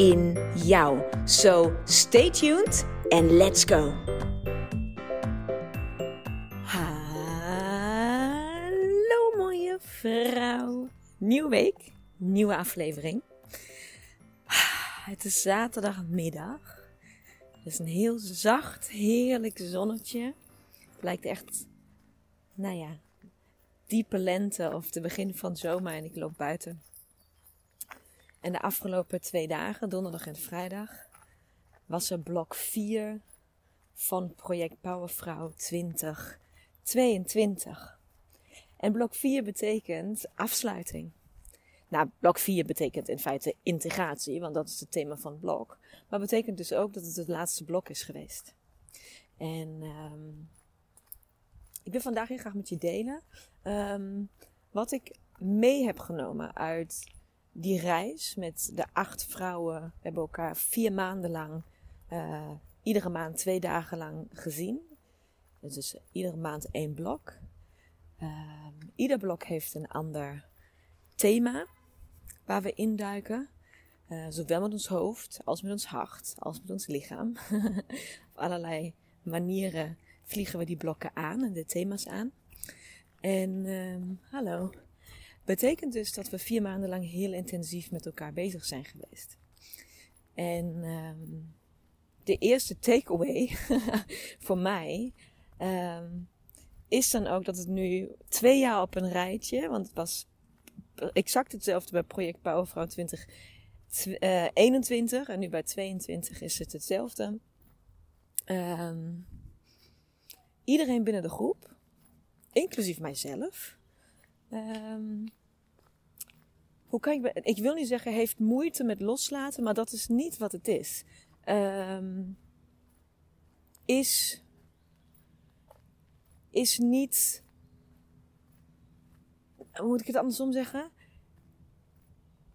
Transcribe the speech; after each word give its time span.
in 0.00 0.38
jou. 0.56 0.98
So 1.24 1.72
stay 1.84 2.30
tuned 2.30 2.84
and 3.08 3.30
let's 3.30 3.64
go. 3.64 3.92
Hallo 6.64 7.76
mooie 9.36 9.78
vrouw. 9.80 10.88
Nieuwe 11.18 11.48
week, 11.48 11.92
nieuwe 12.16 12.56
aflevering. 12.56 13.22
Het 15.04 15.24
is 15.24 15.42
zaterdagmiddag. 15.42 16.84
Het 17.50 17.72
is 17.72 17.78
een 17.78 17.86
heel 17.86 18.18
zacht, 18.18 18.88
heerlijk 18.88 19.58
zonnetje. 19.62 20.34
Het 20.94 21.02
lijkt 21.02 21.24
echt, 21.24 21.66
nou 22.54 22.76
ja, 22.76 22.98
diepe 23.86 24.18
lente 24.18 24.74
of 24.74 24.90
te 24.90 25.00
begin 25.00 25.34
van 25.34 25.56
zomer 25.56 25.92
en 25.92 26.04
ik 26.04 26.16
loop 26.16 26.36
buiten. 26.36 26.80
En 28.40 28.52
de 28.52 28.60
afgelopen 28.60 29.20
twee 29.20 29.48
dagen, 29.48 29.88
donderdag 29.88 30.26
en 30.26 30.36
vrijdag, 30.36 30.90
was 31.86 32.10
er 32.10 32.20
blok 32.20 32.54
4 32.54 33.20
van 33.94 34.34
project 34.34 34.80
Powervrouw 34.80 35.52
2022. 35.56 37.98
En 38.76 38.92
blok 38.92 39.14
4 39.14 39.44
betekent 39.44 40.26
afsluiting. 40.34 41.10
Nou, 41.88 42.10
blok 42.18 42.38
4 42.38 42.64
betekent 42.64 43.08
in 43.08 43.18
feite 43.18 43.54
integratie, 43.62 44.40
want 44.40 44.54
dat 44.54 44.68
is 44.68 44.80
het 44.80 44.92
thema 44.92 45.16
van 45.16 45.32
het 45.32 45.40
blok. 45.40 45.78
Maar 46.08 46.20
betekent 46.20 46.56
dus 46.56 46.72
ook 46.72 46.92
dat 46.92 47.04
het 47.04 47.16
het 47.16 47.28
laatste 47.28 47.64
blok 47.64 47.88
is 47.88 48.02
geweest. 48.02 48.54
En 49.36 49.82
um, 49.82 50.48
ik 51.82 51.92
wil 51.92 52.00
vandaag 52.00 52.28
heel 52.28 52.38
graag 52.38 52.54
met 52.54 52.68
je 52.68 52.78
delen 52.78 53.22
um, 53.62 54.30
wat 54.70 54.92
ik 54.92 55.18
mee 55.38 55.84
heb 55.84 55.98
genomen 55.98 56.56
uit 56.56 57.18
die 57.52 57.80
reis 57.80 58.34
met 58.34 58.70
de 58.74 58.86
acht 58.92 59.24
vrouwen. 59.24 59.82
We 59.82 59.90
hebben 60.00 60.22
elkaar 60.22 60.56
vier 60.56 60.92
maanden 60.92 61.30
lang, 61.30 61.62
uh, 62.12 62.50
iedere 62.82 63.08
maand 63.08 63.36
twee 63.36 63.60
dagen 63.60 63.98
lang 63.98 64.26
gezien. 64.32 64.80
Dus 65.60 65.96
iedere 66.12 66.36
maand 66.36 66.70
één 66.70 66.94
blok. 66.94 67.32
Uh, 68.22 68.66
ieder 68.94 69.18
blok 69.18 69.44
heeft 69.44 69.74
een 69.74 69.88
ander 69.88 70.44
thema 71.14 71.66
waar 72.44 72.62
we 72.62 72.72
induiken. 72.72 73.48
Uh, 74.08 74.26
zowel 74.28 74.60
met 74.60 74.72
ons 74.72 74.86
hoofd 74.86 75.40
als 75.44 75.62
met 75.62 75.72
ons 75.72 75.86
hart, 75.86 76.34
als 76.38 76.60
met 76.60 76.70
ons 76.70 76.86
lichaam. 76.86 77.36
Op 78.30 78.36
allerlei 78.36 78.94
manieren 79.22 79.98
vliegen 80.24 80.58
we 80.58 80.64
die 80.64 80.76
blokken 80.76 81.10
aan 81.14 81.42
en 81.42 81.52
de 81.52 81.64
thema's 81.64 82.06
aan. 82.06 82.32
En 83.20 83.50
uh, 83.50 84.16
hallo. 84.30 84.70
Betekent 85.50 85.92
dus 85.92 86.12
dat 86.12 86.30
we 86.30 86.38
vier 86.38 86.62
maanden 86.62 86.88
lang 86.88 87.10
heel 87.10 87.32
intensief 87.32 87.90
met 87.90 88.06
elkaar 88.06 88.32
bezig 88.32 88.64
zijn 88.64 88.84
geweest. 88.84 89.38
En 90.34 90.84
um, 90.84 91.54
de 92.24 92.36
eerste 92.36 92.78
takeaway 92.78 93.48
voor 94.46 94.58
mij 94.58 95.12
um, 95.58 96.28
is 96.88 97.10
dan 97.10 97.26
ook 97.26 97.44
dat 97.44 97.56
het 97.56 97.68
nu 97.68 98.10
twee 98.28 98.58
jaar 98.58 98.82
op 98.82 98.94
een 98.94 99.08
rijtje, 99.08 99.68
want 99.68 99.86
het 99.86 99.94
was 99.94 100.28
exact 101.12 101.52
hetzelfde 101.52 101.92
bij 101.92 102.02
Project 102.02 102.42
Powervrouw 102.42 102.86
2021 102.86 105.28
uh, 105.28 105.34
en 105.34 105.40
nu 105.40 105.48
bij 105.48 105.62
22 105.62 106.40
is 106.40 106.58
het 106.58 106.72
hetzelfde. 106.72 107.38
Um, 108.46 109.26
iedereen 110.64 111.04
binnen 111.04 111.22
de 111.22 111.28
groep, 111.28 111.76
inclusief 112.52 112.98
mijzelf, 112.98 113.78
um, 114.50 115.24
hoe 116.90 117.00
kan 117.00 117.12
ik, 117.12 117.40
ik 117.46 117.58
wil 117.58 117.74
niet 117.74 117.88
zeggen 117.88 118.12
heeft 118.12 118.38
moeite 118.38 118.84
met 118.84 119.00
loslaten, 119.00 119.62
maar 119.62 119.74
dat 119.74 119.92
is 119.92 120.06
niet 120.06 120.38
wat 120.38 120.52
het 120.52 120.68
is. 120.68 121.04
Um, 121.44 122.38
is, 123.84 124.42
is 126.50 126.78
niet, 126.78 127.44
hoe 129.72 129.88
moet 129.88 130.00
ik 130.00 130.06
het 130.06 130.16
andersom 130.16 130.52
zeggen? 130.52 130.90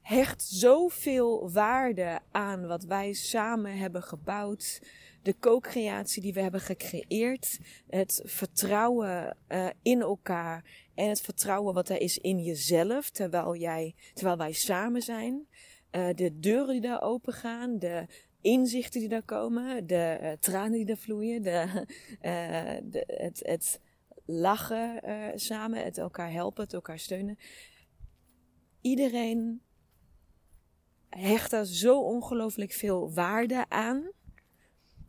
Hecht 0.01 0.43
zoveel 0.43 1.51
waarde 1.51 2.19
aan 2.31 2.67
wat 2.67 2.83
wij 2.83 3.13
samen 3.13 3.77
hebben 3.77 4.03
gebouwd 4.03 4.81
de 5.25 5.39
co-creatie 5.39 6.21
die 6.21 6.33
we 6.33 6.39
hebben 6.39 6.61
gecreëerd, 6.61 7.59
het 7.87 8.21
vertrouwen 8.25 9.37
uh, 9.47 9.67
in 9.81 10.01
elkaar 10.01 10.63
en 10.95 11.09
het 11.09 11.21
vertrouwen 11.21 11.73
wat 11.73 11.89
er 11.89 12.01
is 12.01 12.17
in 12.17 12.43
jezelf, 12.43 13.09
terwijl, 13.09 13.55
jij, 13.55 13.95
terwijl 14.13 14.37
wij 14.37 14.51
samen 14.51 15.01
zijn. 15.01 15.47
Uh, 15.91 16.09
de 16.15 16.39
deuren 16.39 16.71
die 16.71 16.81
daar 16.81 17.01
open 17.01 17.33
gaan, 17.33 17.79
de 17.79 18.05
inzichten 18.41 18.99
die 18.99 19.09
daar 19.09 19.23
komen, 19.23 19.87
de 19.87 20.17
uh, 20.21 20.31
tranen 20.31 20.71
die 20.71 20.85
daar 20.85 20.97
vloeien, 20.97 21.41
de, 21.43 21.85
het, 23.07 23.39
het 23.43 23.79
lachen 24.25 25.01
samen, 25.35 25.83
het 25.83 25.97
elkaar 25.97 26.31
helpen, 26.31 26.63
het 26.63 26.73
elkaar 26.73 26.99
steunen. 26.99 27.37
Iedereen 28.81 29.61
hecht 31.09 31.51
daar 31.51 31.65
zo 31.65 32.01
ongelooflijk 32.01 32.71
veel 32.71 33.13
waarde 33.13 33.65
aan. 33.69 34.11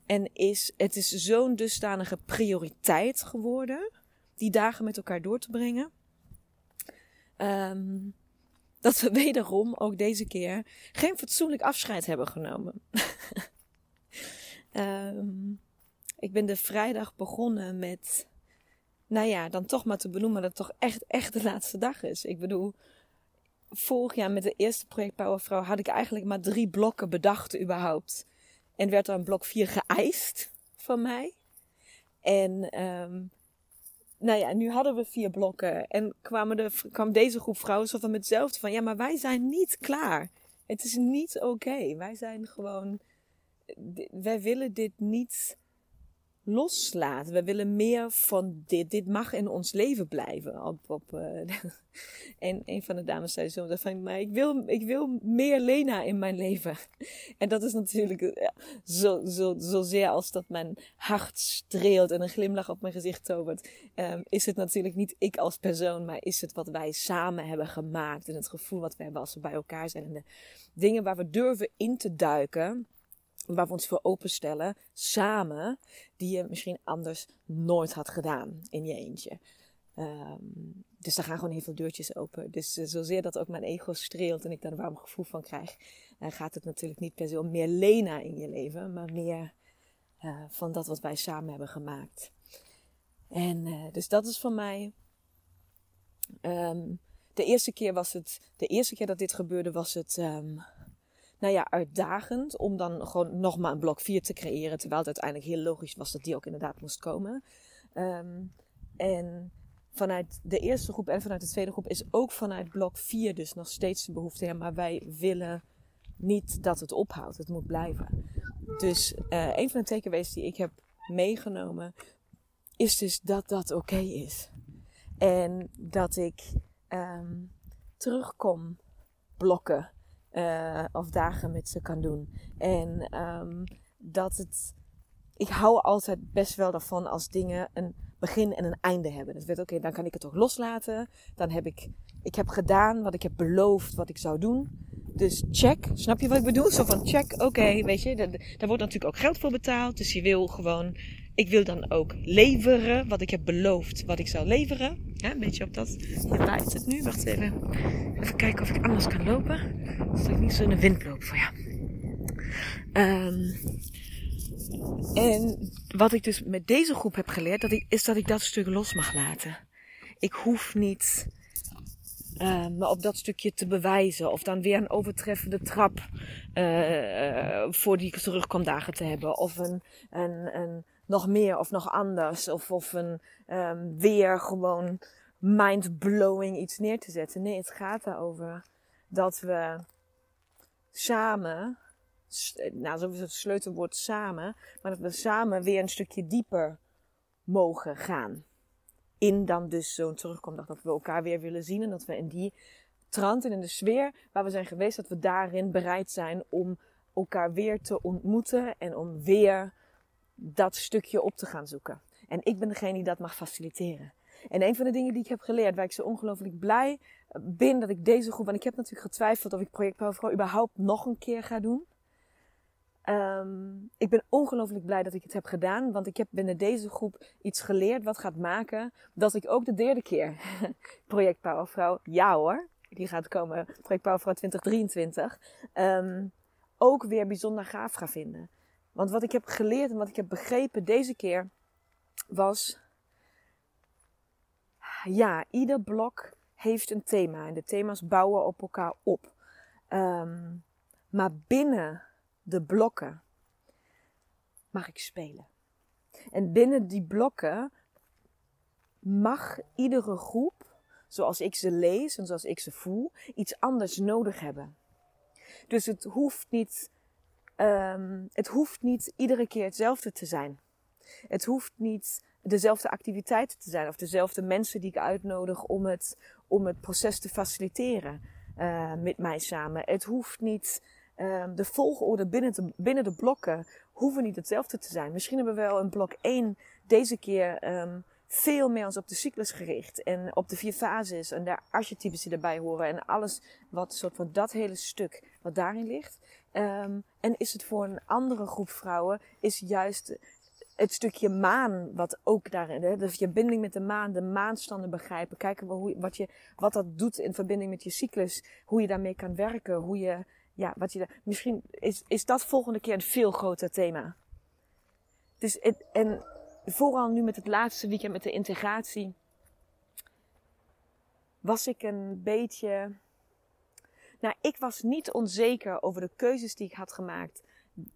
En 0.07 0.31
is, 0.33 0.73
het 0.77 0.97
is 0.97 1.11
zo'n 1.11 1.57
dusdanige 1.57 2.19
prioriteit 2.25 3.23
geworden, 3.23 3.91
die 4.35 4.51
dagen 4.51 4.85
met 4.85 4.97
elkaar 4.97 5.23
door 5.23 5.39
te 5.39 5.51
brengen. 5.51 5.91
Um, 7.37 8.15
dat 8.81 9.01
we 9.01 9.11
wederom, 9.11 9.75
ook 9.75 9.99
deze 9.99 10.27
keer, 10.27 10.67
geen 10.93 11.19
fatsoenlijk 11.19 11.63
afscheid 11.63 12.07
hebben 12.07 12.29
genomen. 12.29 12.81
um, 14.73 15.61
ik 16.19 16.33
ben 16.33 16.47
de 16.47 16.57
vrijdag 16.57 17.17
begonnen 17.17 17.79
met, 17.79 18.27
nou 19.07 19.27
ja, 19.27 19.49
dan 19.49 19.67
toch 19.67 19.85
maar 19.85 19.99
te 19.99 20.09
benoemen 20.09 20.43
dat 20.43 20.59
het 20.59 20.67
toch 20.67 20.77
echt, 20.79 21.05
echt 21.07 21.33
de 21.33 21.43
laatste 21.43 21.79
dag 21.79 22.03
is. 22.03 22.25
Ik 22.25 22.39
bedoel, 22.39 22.75
vorig 23.71 24.15
jaar 24.15 24.31
met 24.31 24.43
de 24.43 24.55
eerste 24.57 24.87
project 24.87 25.15
Powervrouw 25.15 25.63
had 25.63 25.79
ik 25.79 25.87
eigenlijk 25.87 26.25
maar 26.25 26.41
drie 26.41 26.69
blokken 26.69 27.11
bedacht 27.11 27.61
überhaupt. 27.61 28.27
En 28.77 28.91
werd 28.91 29.09
er 29.09 29.15
een 29.15 29.25
blok 29.25 29.45
4 29.45 29.69
geëist 29.69 30.51
van 30.77 31.03
mij. 31.03 31.35
En 32.21 32.83
um, 32.83 33.31
nou 34.19 34.39
ja, 34.39 34.53
nu 34.53 34.71
hadden 34.71 34.95
we 34.95 35.05
vier 35.05 35.31
blokken. 35.31 35.87
En 35.87 36.15
kwamen 36.23 36.57
de, 36.57 36.71
kwam 36.93 37.13
deze 37.13 37.41
groep 37.41 37.59
vrouwen 37.59 37.89
zo 37.89 37.99
van 37.99 38.11
met 38.11 38.21
hetzelfde 38.21 38.59
van... 38.59 38.73
Ja, 38.73 38.81
maar 38.81 38.97
wij 38.97 39.17
zijn 39.17 39.49
niet 39.49 39.77
klaar. 39.81 40.31
Het 40.67 40.85
is 40.85 40.95
niet 40.95 41.41
oké. 41.41 41.97
Wij 41.97 42.15
zijn 42.15 42.47
gewoon... 42.47 42.99
Wij 44.11 44.41
willen 44.41 44.73
dit 44.73 44.93
niet 44.97 45.57
loslaten. 46.47 47.33
We 47.33 47.43
willen 47.43 47.77
meer 47.77 48.11
van 48.11 48.63
dit. 48.67 48.91
Dit 48.91 49.07
mag 49.07 49.33
in 49.33 49.49
ons 49.49 49.73
leven 49.73 50.09
blijven. 50.09 50.65
Op, 50.65 50.79
op, 50.87 51.13
uh, 51.13 51.21
en 52.49 52.63
een 52.65 52.83
van 52.83 52.97
de 52.97 53.05
dames 53.05 53.33
zei 53.33 53.49
zo 53.49 53.67
van, 53.77 54.03
maar 54.03 54.21
ik 54.21 54.31
wil, 54.31 54.63
ik 54.67 54.87
wil 54.87 55.19
meer 55.23 55.61
Lena 55.61 56.03
in 56.03 56.19
mijn 56.19 56.37
leven. 56.37 56.77
En 57.39 57.49
dat 57.49 57.63
is 57.63 57.73
natuurlijk 57.73 58.21
ja, 58.21 58.53
zo, 58.85 59.27
zo, 59.27 59.55
zozeer 59.59 60.09
als 60.09 60.31
dat 60.31 60.45
mijn 60.49 60.77
hart 60.97 61.39
streelt 61.39 62.11
en 62.11 62.23
een 62.23 62.29
glimlach 62.29 62.71
op 62.71 62.81
mijn 62.81 62.93
gezicht 62.93 63.25
tovert. 63.25 63.69
Um, 63.95 64.23
is 64.29 64.47
het 64.47 64.57
natuurlijk 64.57 64.95
niet 64.95 65.15
ik 65.19 65.37
als 65.37 65.57
persoon, 65.57 66.05
maar 66.05 66.19
is 66.21 66.41
het 66.41 66.53
wat 66.53 66.69
wij 66.69 66.93
samen 66.93 67.47
hebben 67.47 67.67
gemaakt. 67.67 68.29
En 68.29 68.35
het 68.35 68.49
gevoel 68.49 68.81
wat 68.81 68.97
we 68.97 69.03
hebben 69.03 69.21
als 69.21 69.35
we 69.35 69.41
bij 69.41 69.53
elkaar 69.53 69.91
zijn. 69.91 70.05
En 70.05 70.13
de 70.13 70.23
dingen 70.73 71.03
waar 71.03 71.17
we 71.17 71.31
durven 71.31 71.69
in 71.77 71.97
te 71.97 72.17
duiken 72.17 72.87
waar 73.47 73.67
we 73.67 73.73
ons 73.73 73.87
voor 73.87 74.01
openstellen, 74.03 74.77
samen, 74.93 75.79
die 76.17 76.37
je 76.37 76.47
misschien 76.49 76.79
anders 76.85 77.27
nooit 77.45 77.93
had 77.93 78.09
gedaan 78.09 78.61
in 78.69 78.85
je 78.85 78.95
eentje. 78.95 79.39
Um, 79.97 80.85
dus 80.99 81.15
daar 81.15 81.25
gaan 81.25 81.39
gewoon 81.39 81.53
heel 81.53 81.63
veel 81.63 81.75
deurtjes 81.75 82.17
open. 82.17 82.51
Dus 82.51 82.79
uh, 82.79 82.87
zozeer 82.87 83.23
dat 83.23 83.39
ook 83.39 83.49
mijn 83.49 83.63
ego 83.63 83.93
streelt 83.93 84.45
en 84.45 84.51
ik 84.51 84.63
daar 84.63 84.73
een 84.73 84.79
warm 84.79 84.97
gevoel 84.97 85.25
van 85.25 85.43
krijg, 85.43 85.77
uh, 86.21 86.31
gaat 86.31 86.55
het 86.55 86.65
natuurlijk 86.65 87.01
niet 87.01 87.15
per 87.15 87.29
se 87.29 87.41
om 87.41 87.51
meer 87.51 87.69
Lena 87.69 88.21
in 88.21 88.37
je 88.37 88.49
leven, 88.49 88.93
maar 88.93 89.13
meer 89.13 89.55
uh, 90.25 90.45
van 90.49 90.73
dat 90.73 90.87
wat 90.87 91.01
wij 91.01 91.15
samen 91.15 91.49
hebben 91.49 91.69
gemaakt. 91.69 92.31
En 93.29 93.89
dus 93.93 94.09
dat 94.09 94.27
is 94.27 94.39
voor 94.39 94.53
mij. 94.53 94.93
Um, 96.41 97.01
de 97.35 97.45
eerste 97.45 97.73
keer 97.73 97.93
was 97.93 98.13
het, 98.13 98.41
de 98.57 98.67
eerste 98.67 98.95
keer 98.95 99.07
dat 99.07 99.19
dit 99.19 99.33
gebeurde 99.33 99.73
was 99.73 99.95
het 99.95 100.17
um, 100.17 100.61
nou 101.39 101.53
ja, 101.53 101.67
uitdagend 101.71 102.59
om 102.59 102.77
dan 102.77 103.07
gewoon 103.07 103.41
nog 103.41 103.59
maar 103.59 103.73
een 103.73 103.79
blok 103.79 104.01
4 104.01 104.23
te 104.23 104.33
creëren. 104.33 104.79
Terwijl 104.79 105.03
het 105.05 105.19
uiteindelijk 105.19 105.45
heel 105.45 105.63
logisch 105.63 105.95
was 105.95 106.13
dat 106.13 106.23
die 106.23 106.37
ook 106.37 106.47
inderdaad 106.47 106.81
moest 106.81 106.99
komen. 106.99 107.45
Ehm, 107.93 108.43
en 108.97 109.53
vanuit 109.91 110.41
de 110.43 110.59
eerste 110.59 110.93
groep 110.93 111.09
en 111.09 111.23
vanuit 111.23 111.41
de 111.41 111.47
tweede 111.47 111.73
groep 111.73 111.89
is 111.89 112.05
ook 112.11 112.33
vanuit 112.33 112.69
blok 112.69 112.99
4 112.99 113.35
dus 113.35 113.53
nog 113.53 113.69
steeds 113.69 114.05
de 114.05 114.13
behoefte. 114.13 114.45
Ja, 114.45 114.55
maar 114.55 114.75
wij 114.75 115.07
willen 115.19 115.65
niet 116.17 116.63
dat 116.63 116.81
het 116.81 116.93
ophoudt. 116.93 117.37
Het 117.37 117.49
moet 117.49 117.67
blijven. 117.67 118.31
Dus 118.79 119.15
uh, 119.29 119.57
een 119.57 119.71
van 119.71 119.81
de 119.81 119.87
takeaways 119.87 120.33
die 120.33 120.45
ik 120.45 120.57
heb 120.57 120.71
meegenomen 121.07 121.95
is 122.77 122.97
dus 122.97 123.21
dat 123.21 123.49
dat 123.49 123.71
oké 123.71 123.97
is. 123.97 124.51
En 125.19 125.71
dat 125.79 126.17
ik 126.17 126.43
um, 126.89 127.53
terugkom 127.97 128.79
blokken 129.37 129.91
uh, 130.37 130.85
of 130.93 131.11
dagen 131.11 131.51
met 131.51 131.69
ze 131.69 131.81
kan 131.81 132.01
doen. 132.01 132.29
En 132.59 133.17
um, 133.21 133.65
dat 133.99 134.37
het. 134.37 134.75
Ik 135.37 135.49
hou 135.49 135.81
altijd 135.81 136.33
best 136.33 136.55
wel 136.55 136.73
ervan 136.73 137.07
als 137.07 137.29
dingen 137.29 137.71
een 137.73 137.95
begin 138.19 138.55
en 138.55 138.65
een 138.65 138.79
einde 138.81 139.11
hebben. 139.11 139.35
Dat 139.35 139.45
weet 139.45 139.59
oké, 139.59 139.79
dan 139.79 139.93
kan 139.93 140.05
ik 140.05 140.13
het 140.13 140.23
toch 140.23 140.35
loslaten. 140.35 141.09
Dan 141.35 141.51
heb 141.51 141.67
ik, 141.67 141.89
ik 142.23 142.35
heb 142.35 142.49
gedaan 142.49 143.03
wat 143.03 143.15
ik 143.15 143.23
heb 143.23 143.33
beloofd 143.37 143.95
wat 143.95 144.09
ik 144.09 144.19
zou 144.19 144.39
doen. 144.39 144.85
Dus 145.15 145.45
check, 145.51 145.91
snap 145.95 146.21
je 146.21 146.29
wat 146.29 146.39
ik 146.39 146.45
bedoel? 146.45 146.71
Zo 146.71 146.85
van 146.85 147.07
check, 147.07 147.43
oké, 147.43 147.83
weet 147.83 148.03
je, 148.03 148.17
daar 148.17 148.69
wordt 148.69 148.83
natuurlijk 148.83 149.05
ook 149.05 149.19
geld 149.21 149.39
voor 149.39 149.51
betaald. 149.51 149.97
Dus 149.97 150.13
je 150.13 150.23
wil 150.23 150.47
gewoon, 150.47 150.97
ik 151.37 151.49
wil 151.49 151.65
dan 151.65 151.91
ook 151.91 152.15
leveren 152.23 153.09
wat 153.09 153.21
ik 153.21 153.31
heb 153.31 153.41
beloofd 153.45 154.05
wat 154.05 154.19
ik 154.19 154.29
zou 154.29 154.47
leveren. 154.47 155.15
Ja, 155.15 155.31
een 155.31 155.39
beetje 155.39 155.65
op 155.65 155.75
dat, 155.75 155.89
hier 155.89 156.29
waait 156.29 156.73
het 156.73 156.87
nu, 156.87 157.03
wacht 157.03 157.27
even. 157.27 157.53
Even 158.21 158.37
kijken 158.37 158.63
of 158.63 158.71
ik 158.71 158.85
anders 158.85 159.07
kan 159.07 159.25
lopen. 159.25 159.59
Zodat 160.15 160.29
ik 160.29 160.39
niet 160.39 160.53
zo 160.53 160.63
in 160.63 160.69
de 160.69 160.79
wind 160.79 161.05
loop 161.05 161.25
voor 161.25 161.37
jou. 161.37 161.55
Um, 162.93 163.55
en 165.15 165.71
wat 165.97 166.13
ik 166.13 166.25
dus 166.25 166.43
met 166.43 166.67
deze 166.67 166.95
groep 166.95 167.15
heb 167.15 167.29
geleerd, 167.29 167.61
dat 167.61 167.73
ik, 167.73 167.87
is 167.89 168.05
dat 168.05 168.17
ik 168.17 168.27
dat 168.27 168.41
stuk 168.41 168.67
los 168.67 168.95
mag 168.95 169.15
laten. 169.15 169.59
Ik 170.19 170.33
hoef 170.33 170.75
niet 170.75 171.27
uh, 172.39 172.67
me 172.67 172.89
op 172.89 173.03
dat 173.03 173.17
stukje 173.17 173.53
te 173.53 173.67
bewijzen. 173.67 174.33
Of 174.33 174.43
dan 174.43 174.63
weer 174.63 174.77
een 174.77 174.91
overtreffende 174.91 175.61
trap 175.63 176.09
uh, 176.55 177.67
voor 177.71 177.97
die 177.97 178.11
terugkomdagen 178.11 178.95
te 178.95 179.05
hebben. 179.05 179.39
Of 179.39 179.59
een, 179.59 179.83
een, 180.11 180.57
een 180.57 180.85
nog 181.07 181.27
meer 181.27 181.59
of 181.59 181.71
nog 181.71 181.91
anders. 181.91 182.49
Of, 182.49 182.71
of 182.71 182.93
een 182.93 183.21
um, 183.47 183.99
weer 183.99 184.41
gewoon 184.41 184.99
mind-blowing 185.39 186.57
iets 186.57 186.79
neer 186.79 186.99
te 186.99 187.11
zetten. 187.11 187.43
Nee, 187.43 187.57
het 187.57 187.71
gaat 187.71 188.07
erover 188.07 188.65
dat 189.09 189.41
we 189.41 189.81
samen 190.91 191.79
nou, 192.73 192.99
zo 192.99 193.11
is 193.11 193.21
het 193.21 193.33
sleutelwoord 193.33 193.97
samen, 193.97 194.57
maar 194.83 194.93
dat 194.93 195.01
we 195.01 195.11
samen 195.11 195.63
weer 195.63 195.83
een 195.83 195.89
stukje 195.89 196.27
dieper 196.27 196.79
mogen 197.45 197.97
gaan. 197.97 198.45
In 199.19 199.45
dan 199.45 199.69
dus 199.69 199.95
zo'n 199.95 200.15
terugkomdag, 200.15 200.67
dat 200.67 200.83
we 200.83 200.89
elkaar 200.89 201.23
weer 201.23 201.41
willen 201.41 201.65
zien 201.65 201.83
en 201.83 201.91
dat 201.91 202.05
we 202.05 202.17
in 202.17 202.29
die 202.29 202.53
trant 203.09 203.45
en 203.45 203.53
in 203.53 203.61
de 203.61 203.69
sfeer 203.69 204.15
waar 204.33 204.45
we 204.45 204.51
zijn 204.51 204.67
geweest, 204.67 204.97
dat 204.97 205.09
we 205.09 205.19
daarin 205.19 205.71
bereid 205.71 206.11
zijn 206.11 206.45
om 206.49 206.79
elkaar 207.15 207.53
weer 207.53 207.81
te 207.81 208.03
ontmoeten 208.03 208.75
en 208.79 208.97
om 208.97 209.23
weer 209.23 209.75
dat 210.37 210.77
stukje 210.77 211.23
op 211.23 211.37
te 211.37 211.47
gaan 211.47 211.67
zoeken. 211.67 212.01
En 212.29 212.41
ik 212.43 212.59
ben 212.59 212.69
degene 212.69 212.93
die 212.93 213.03
dat 213.03 213.19
mag 213.19 213.37
faciliteren. 213.37 214.13
En 214.49 214.63
een 214.63 214.77
van 214.77 214.85
de 214.85 214.91
dingen 214.91 215.13
die 215.13 215.23
ik 215.23 215.29
heb 215.29 215.41
geleerd, 215.41 215.75
waar 215.75 215.85
ik 215.85 215.93
zo 215.93 216.03
ongelooflijk 216.03 216.59
blij 216.59 216.99
ben 217.41 217.81
dat 217.81 217.91
ik 217.91 218.05
deze 218.05 218.33
groep, 218.33 218.45
want 218.45 218.57
ik 218.57 218.63
heb 218.63 218.77
natuurlijk 218.77 219.07
getwijfeld 219.07 219.53
of 219.53 219.61
ik 219.61 219.71
Project 219.71 219.97
Powervrouw 219.97 220.33
überhaupt 220.33 220.79
nog 220.79 221.07
een 221.07 221.19
keer 221.19 221.43
ga 221.43 221.61
doen. 221.61 221.85
Um, 223.09 223.91
ik 223.99 224.09
ben 224.09 224.25
ongelooflijk 224.29 224.85
blij 224.85 225.03
dat 225.03 225.15
ik 225.15 225.23
het 225.23 225.33
heb 225.33 225.45
gedaan, 225.45 225.93
want 225.93 226.07
ik 226.07 226.17
heb 226.17 226.27
binnen 226.31 226.57
deze 226.57 226.91
groep 226.91 227.25
iets 227.43 227.61
geleerd 227.61 228.05
wat 228.05 228.19
gaat 228.19 228.37
maken 228.37 228.93
dat 229.13 229.35
ik 229.35 229.51
ook 229.51 229.65
de 229.65 229.75
derde 229.75 230.03
keer 230.03 230.37
Project 231.07 231.41
Powervrouw, 231.41 231.99
ja 232.03 232.35
hoor, 232.35 232.69
die 232.89 233.09
gaat 233.09 233.29
komen, 233.29 233.65
Project 233.65 234.03
Powervrouw 234.03 234.35
2023, 234.35 235.39
um, 235.75 236.33
ook 236.79 237.05
weer 237.05 237.27
bijzonder 237.27 237.65
gaaf 237.65 237.95
ga 237.95 238.09
vinden. 238.09 238.49
Want 238.97 239.11
wat 239.11 239.23
ik 239.23 239.33
heb 239.33 239.45
geleerd 239.45 239.91
en 239.91 239.97
wat 239.97 240.09
ik 240.09 240.17
heb 240.17 240.29
begrepen 240.29 240.85
deze 240.85 241.15
keer 241.15 241.49
was, 242.27 242.79
ja, 245.05 245.45
ieder 245.51 245.81
blok 245.81 246.33
heeft 246.55 246.91
een 246.91 247.03
thema 247.03 247.47
en 247.47 247.55
de 247.55 247.65
thema's 247.65 248.07
bouwen 248.07 248.47
op 248.47 248.63
elkaar 248.63 248.95
op. 249.03 249.33
Um, 249.89 250.65
maar 251.09 251.33
binnen 251.33 252.03
de 252.43 252.63
blokken 252.63 253.23
mag 254.71 254.89
ik 254.89 254.99
spelen. 254.99 255.49
En 256.31 256.53
binnen 256.53 256.87
die 256.87 257.03
blokken 257.03 257.73
mag 258.99 259.59
iedere 259.75 260.17
groep, 260.17 260.77
zoals 261.09 261.41
ik 261.41 261.55
ze 261.55 261.71
lees 261.71 262.19
en 262.19 262.27
zoals 262.27 262.45
ik 262.45 262.59
ze 262.59 262.73
voel, 262.73 263.13
iets 263.35 263.61
anders 263.61 263.97
nodig 263.97 264.41
hebben. 264.41 264.77
Dus 265.69 265.87
het 265.87 266.05
hoeft 266.05 266.47
niet, 266.51 266.91
um, 267.57 268.29
het 268.33 268.47
hoeft 268.47 268.83
niet 268.83 269.13
iedere 269.17 269.47
keer 269.47 269.65
hetzelfde 269.65 270.13
te 270.13 270.27
zijn. 270.27 270.61
Het 271.29 271.45
hoeft 271.45 271.73
niet 271.77 272.25
dezelfde 272.43 272.91
activiteiten 272.91 273.59
te 273.59 273.71
zijn 273.71 273.89
of 273.89 273.97
dezelfde 273.97 274.43
mensen 274.43 274.81
die 274.81 274.91
ik 274.91 274.99
uitnodig 274.99 275.65
om 275.65 275.87
het, 275.87 276.19
om 276.49 276.67
het 276.67 276.81
proces 276.81 277.21
te 277.21 277.29
faciliteren 277.29 278.21
uh, 278.59 278.95
met 278.95 279.19
mij 279.19 279.39
samen. 279.39 279.83
Het 279.85 280.05
hoeft 280.05 280.41
niet 280.41 280.83
um, 281.17 281.55
de 281.55 281.65
volgorde 281.65 282.27
binnen 282.27 282.73
binnen 282.77 283.05
de 283.05 283.15
blokken 283.15 283.67
hoeven 283.93 284.23
niet 284.23 284.37
hetzelfde 284.37 284.79
te 284.79 284.93
zijn. 284.93 285.13
Misschien 285.13 285.37
hebben 285.37 285.55
we 285.55 285.61
wel 285.61 285.81
een 285.81 285.91
blok 285.91 286.17
1 286.21 286.59
deze 286.87 287.17
keer 287.17 287.79
um, 287.81 288.05
veel 288.27 288.69
meer 288.69 288.85
ons 288.85 288.97
op 288.97 289.09
de 289.09 289.15
cyclus 289.15 289.51
gericht. 289.51 290.03
En 290.03 290.37
op 290.37 290.49
de 290.49 290.57
vier 290.57 290.73
fases 290.73 291.31
en 291.31 291.45
de 291.45 291.59
archetypes 291.71 292.23
die 292.23 292.33
erbij 292.33 292.59
horen. 292.59 292.87
En 292.87 293.05
alles 293.05 293.43
wat 293.71 293.95
soort 293.95 294.15
van 294.15 294.29
dat 294.33 294.53
hele 294.53 294.75
stuk 294.75 295.39
wat 295.43 295.55
daarin 295.55 295.87
ligt. 295.87 296.19
Um, 296.53 297.05
en 297.21 297.35
is 297.37 297.53
het 297.53 297.65
voor 297.65 297.85
een 297.85 298.01
andere 298.05 298.47
groep 298.47 298.71
vrouwen, 298.71 299.21
is 299.41 299.59
juist 299.59 300.17
het 300.77 300.93
stukje 300.93 301.29
maan, 301.29 301.91
wat 301.95 302.19
ook 302.23 302.51
daarin, 302.51 302.83
hè, 302.83 302.97
dus 302.97 303.15
je 303.15 303.29
binding 303.29 303.61
met 303.61 303.73
de 303.73 303.81
maan, 303.81 304.13
de 304.13 304.23
maanstanden 304.23 304.91
begrijpen, 304.91 305.37
kijken 305.37 305.67
hoe, 305.67 305.99
wat, 305.99 306.17
je, 306.17 306.29
wat 306.57 306.73
dat 306.73 306.99
doet 306.99 307.19
in 307.19 307.35
verbinding 307.35 307.71
met 307.71 307.83
je 307.83 307.91
cyclus, 307.91 308.45
hoe 308.65 308.81
je 308.81 308.87
daarmee 308.87 309.15
kan 309.15 309.35
werken, 309.35 309.75
hoe 309.75 309.99
je 309.99 310.25
ja, 310.55 310.75
wat 310.77 310.93
je, 310.93 311.07
misschien 311.23 311.63
is, 311.71 312.05
is 312.07 312.25
dat 312.25 312.45
volgende 312.45 312.81
keer 312.81 312.95
een 312.95 313.01
veel 313.01 313.31
groter 313.31 313.71
thema. 313.71 314.17
Dus 315.39 315.59
en 315.93 316.25
vooral 316.67 317.09
nu 317.09 317.23
met 317.23 317.37
het 317.37 317.47
laatste 317.47 317.89
weekend 317.89 318.13
met 318.13 318.23
de 318.23 318.31
integratie, 318.31 319.15
was 321.41 321.67
ik 321.67 321.83
een 321.83 322.23
beetje. 322.23 322.93
Nou, 324.21 324.35
ik 324.41 324.57
was 324.59 324.83
niet 324.83 325.13
onzeker 325.13 325.83
over 325.83 326.01
de 326.01 326.11
keuzes 326.17 326.55
die 326.55 326.67
ik 326.67 326.75
had 326.75 326.93
gemaakt. 326.93 327.43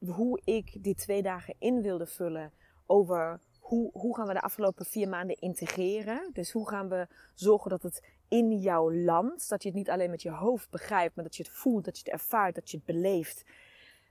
Hoe 0.07 0.41
ik 0.45 0.83
die 0.83 0.95
twee 0.95 1.23
dagen 1.23 1.55
in 1.59 1.83
wilde 1.83 2.07
vullen. 2.07 2.53
Over 2.87 3.41
hoe, 3.61 3.91
hoe 3.93 4.17
gaan 4.17 4.27
we 4.27 4.33
de 4.33 4.41
afgelopen 4.41 4.87
vier 4.87 5.09
maanden 5.09 5.37
integreren. 5.37 6.31
Dus 6.33 6.50
hoe 6.50 6.69
gaan 6.69 6.89
we 6.89 7.07
zorgen 7.35 7.71
dat 7.71 7.83
het 7.83 8.03
in 8.29 8.59
jouw 8.59 8.93
land. 8.93 9.49
Dat 9.49 9.62
je 9.62 9.69
het 9.69 9.79
niet 9.79 9.91
alleen 9.91 10.11
met 10.11 10.23
je 10.23 10.31
hoofd 10.31 10.71
begrijpt, 10.71 11.15
maar 11.15 11.25
dat 11.25 11.37
je 11.37 11.43
het 11.43 11.53
voelt, 11.53 11.85
dat 11.85 11.99
je 11.99 12.03
het 12.05 12.12
ervaart, 12.12 12.55
dat 12.55 12.71
je 12.71 12.77
het 12.77 12.87
beleeft. 12.87 13.45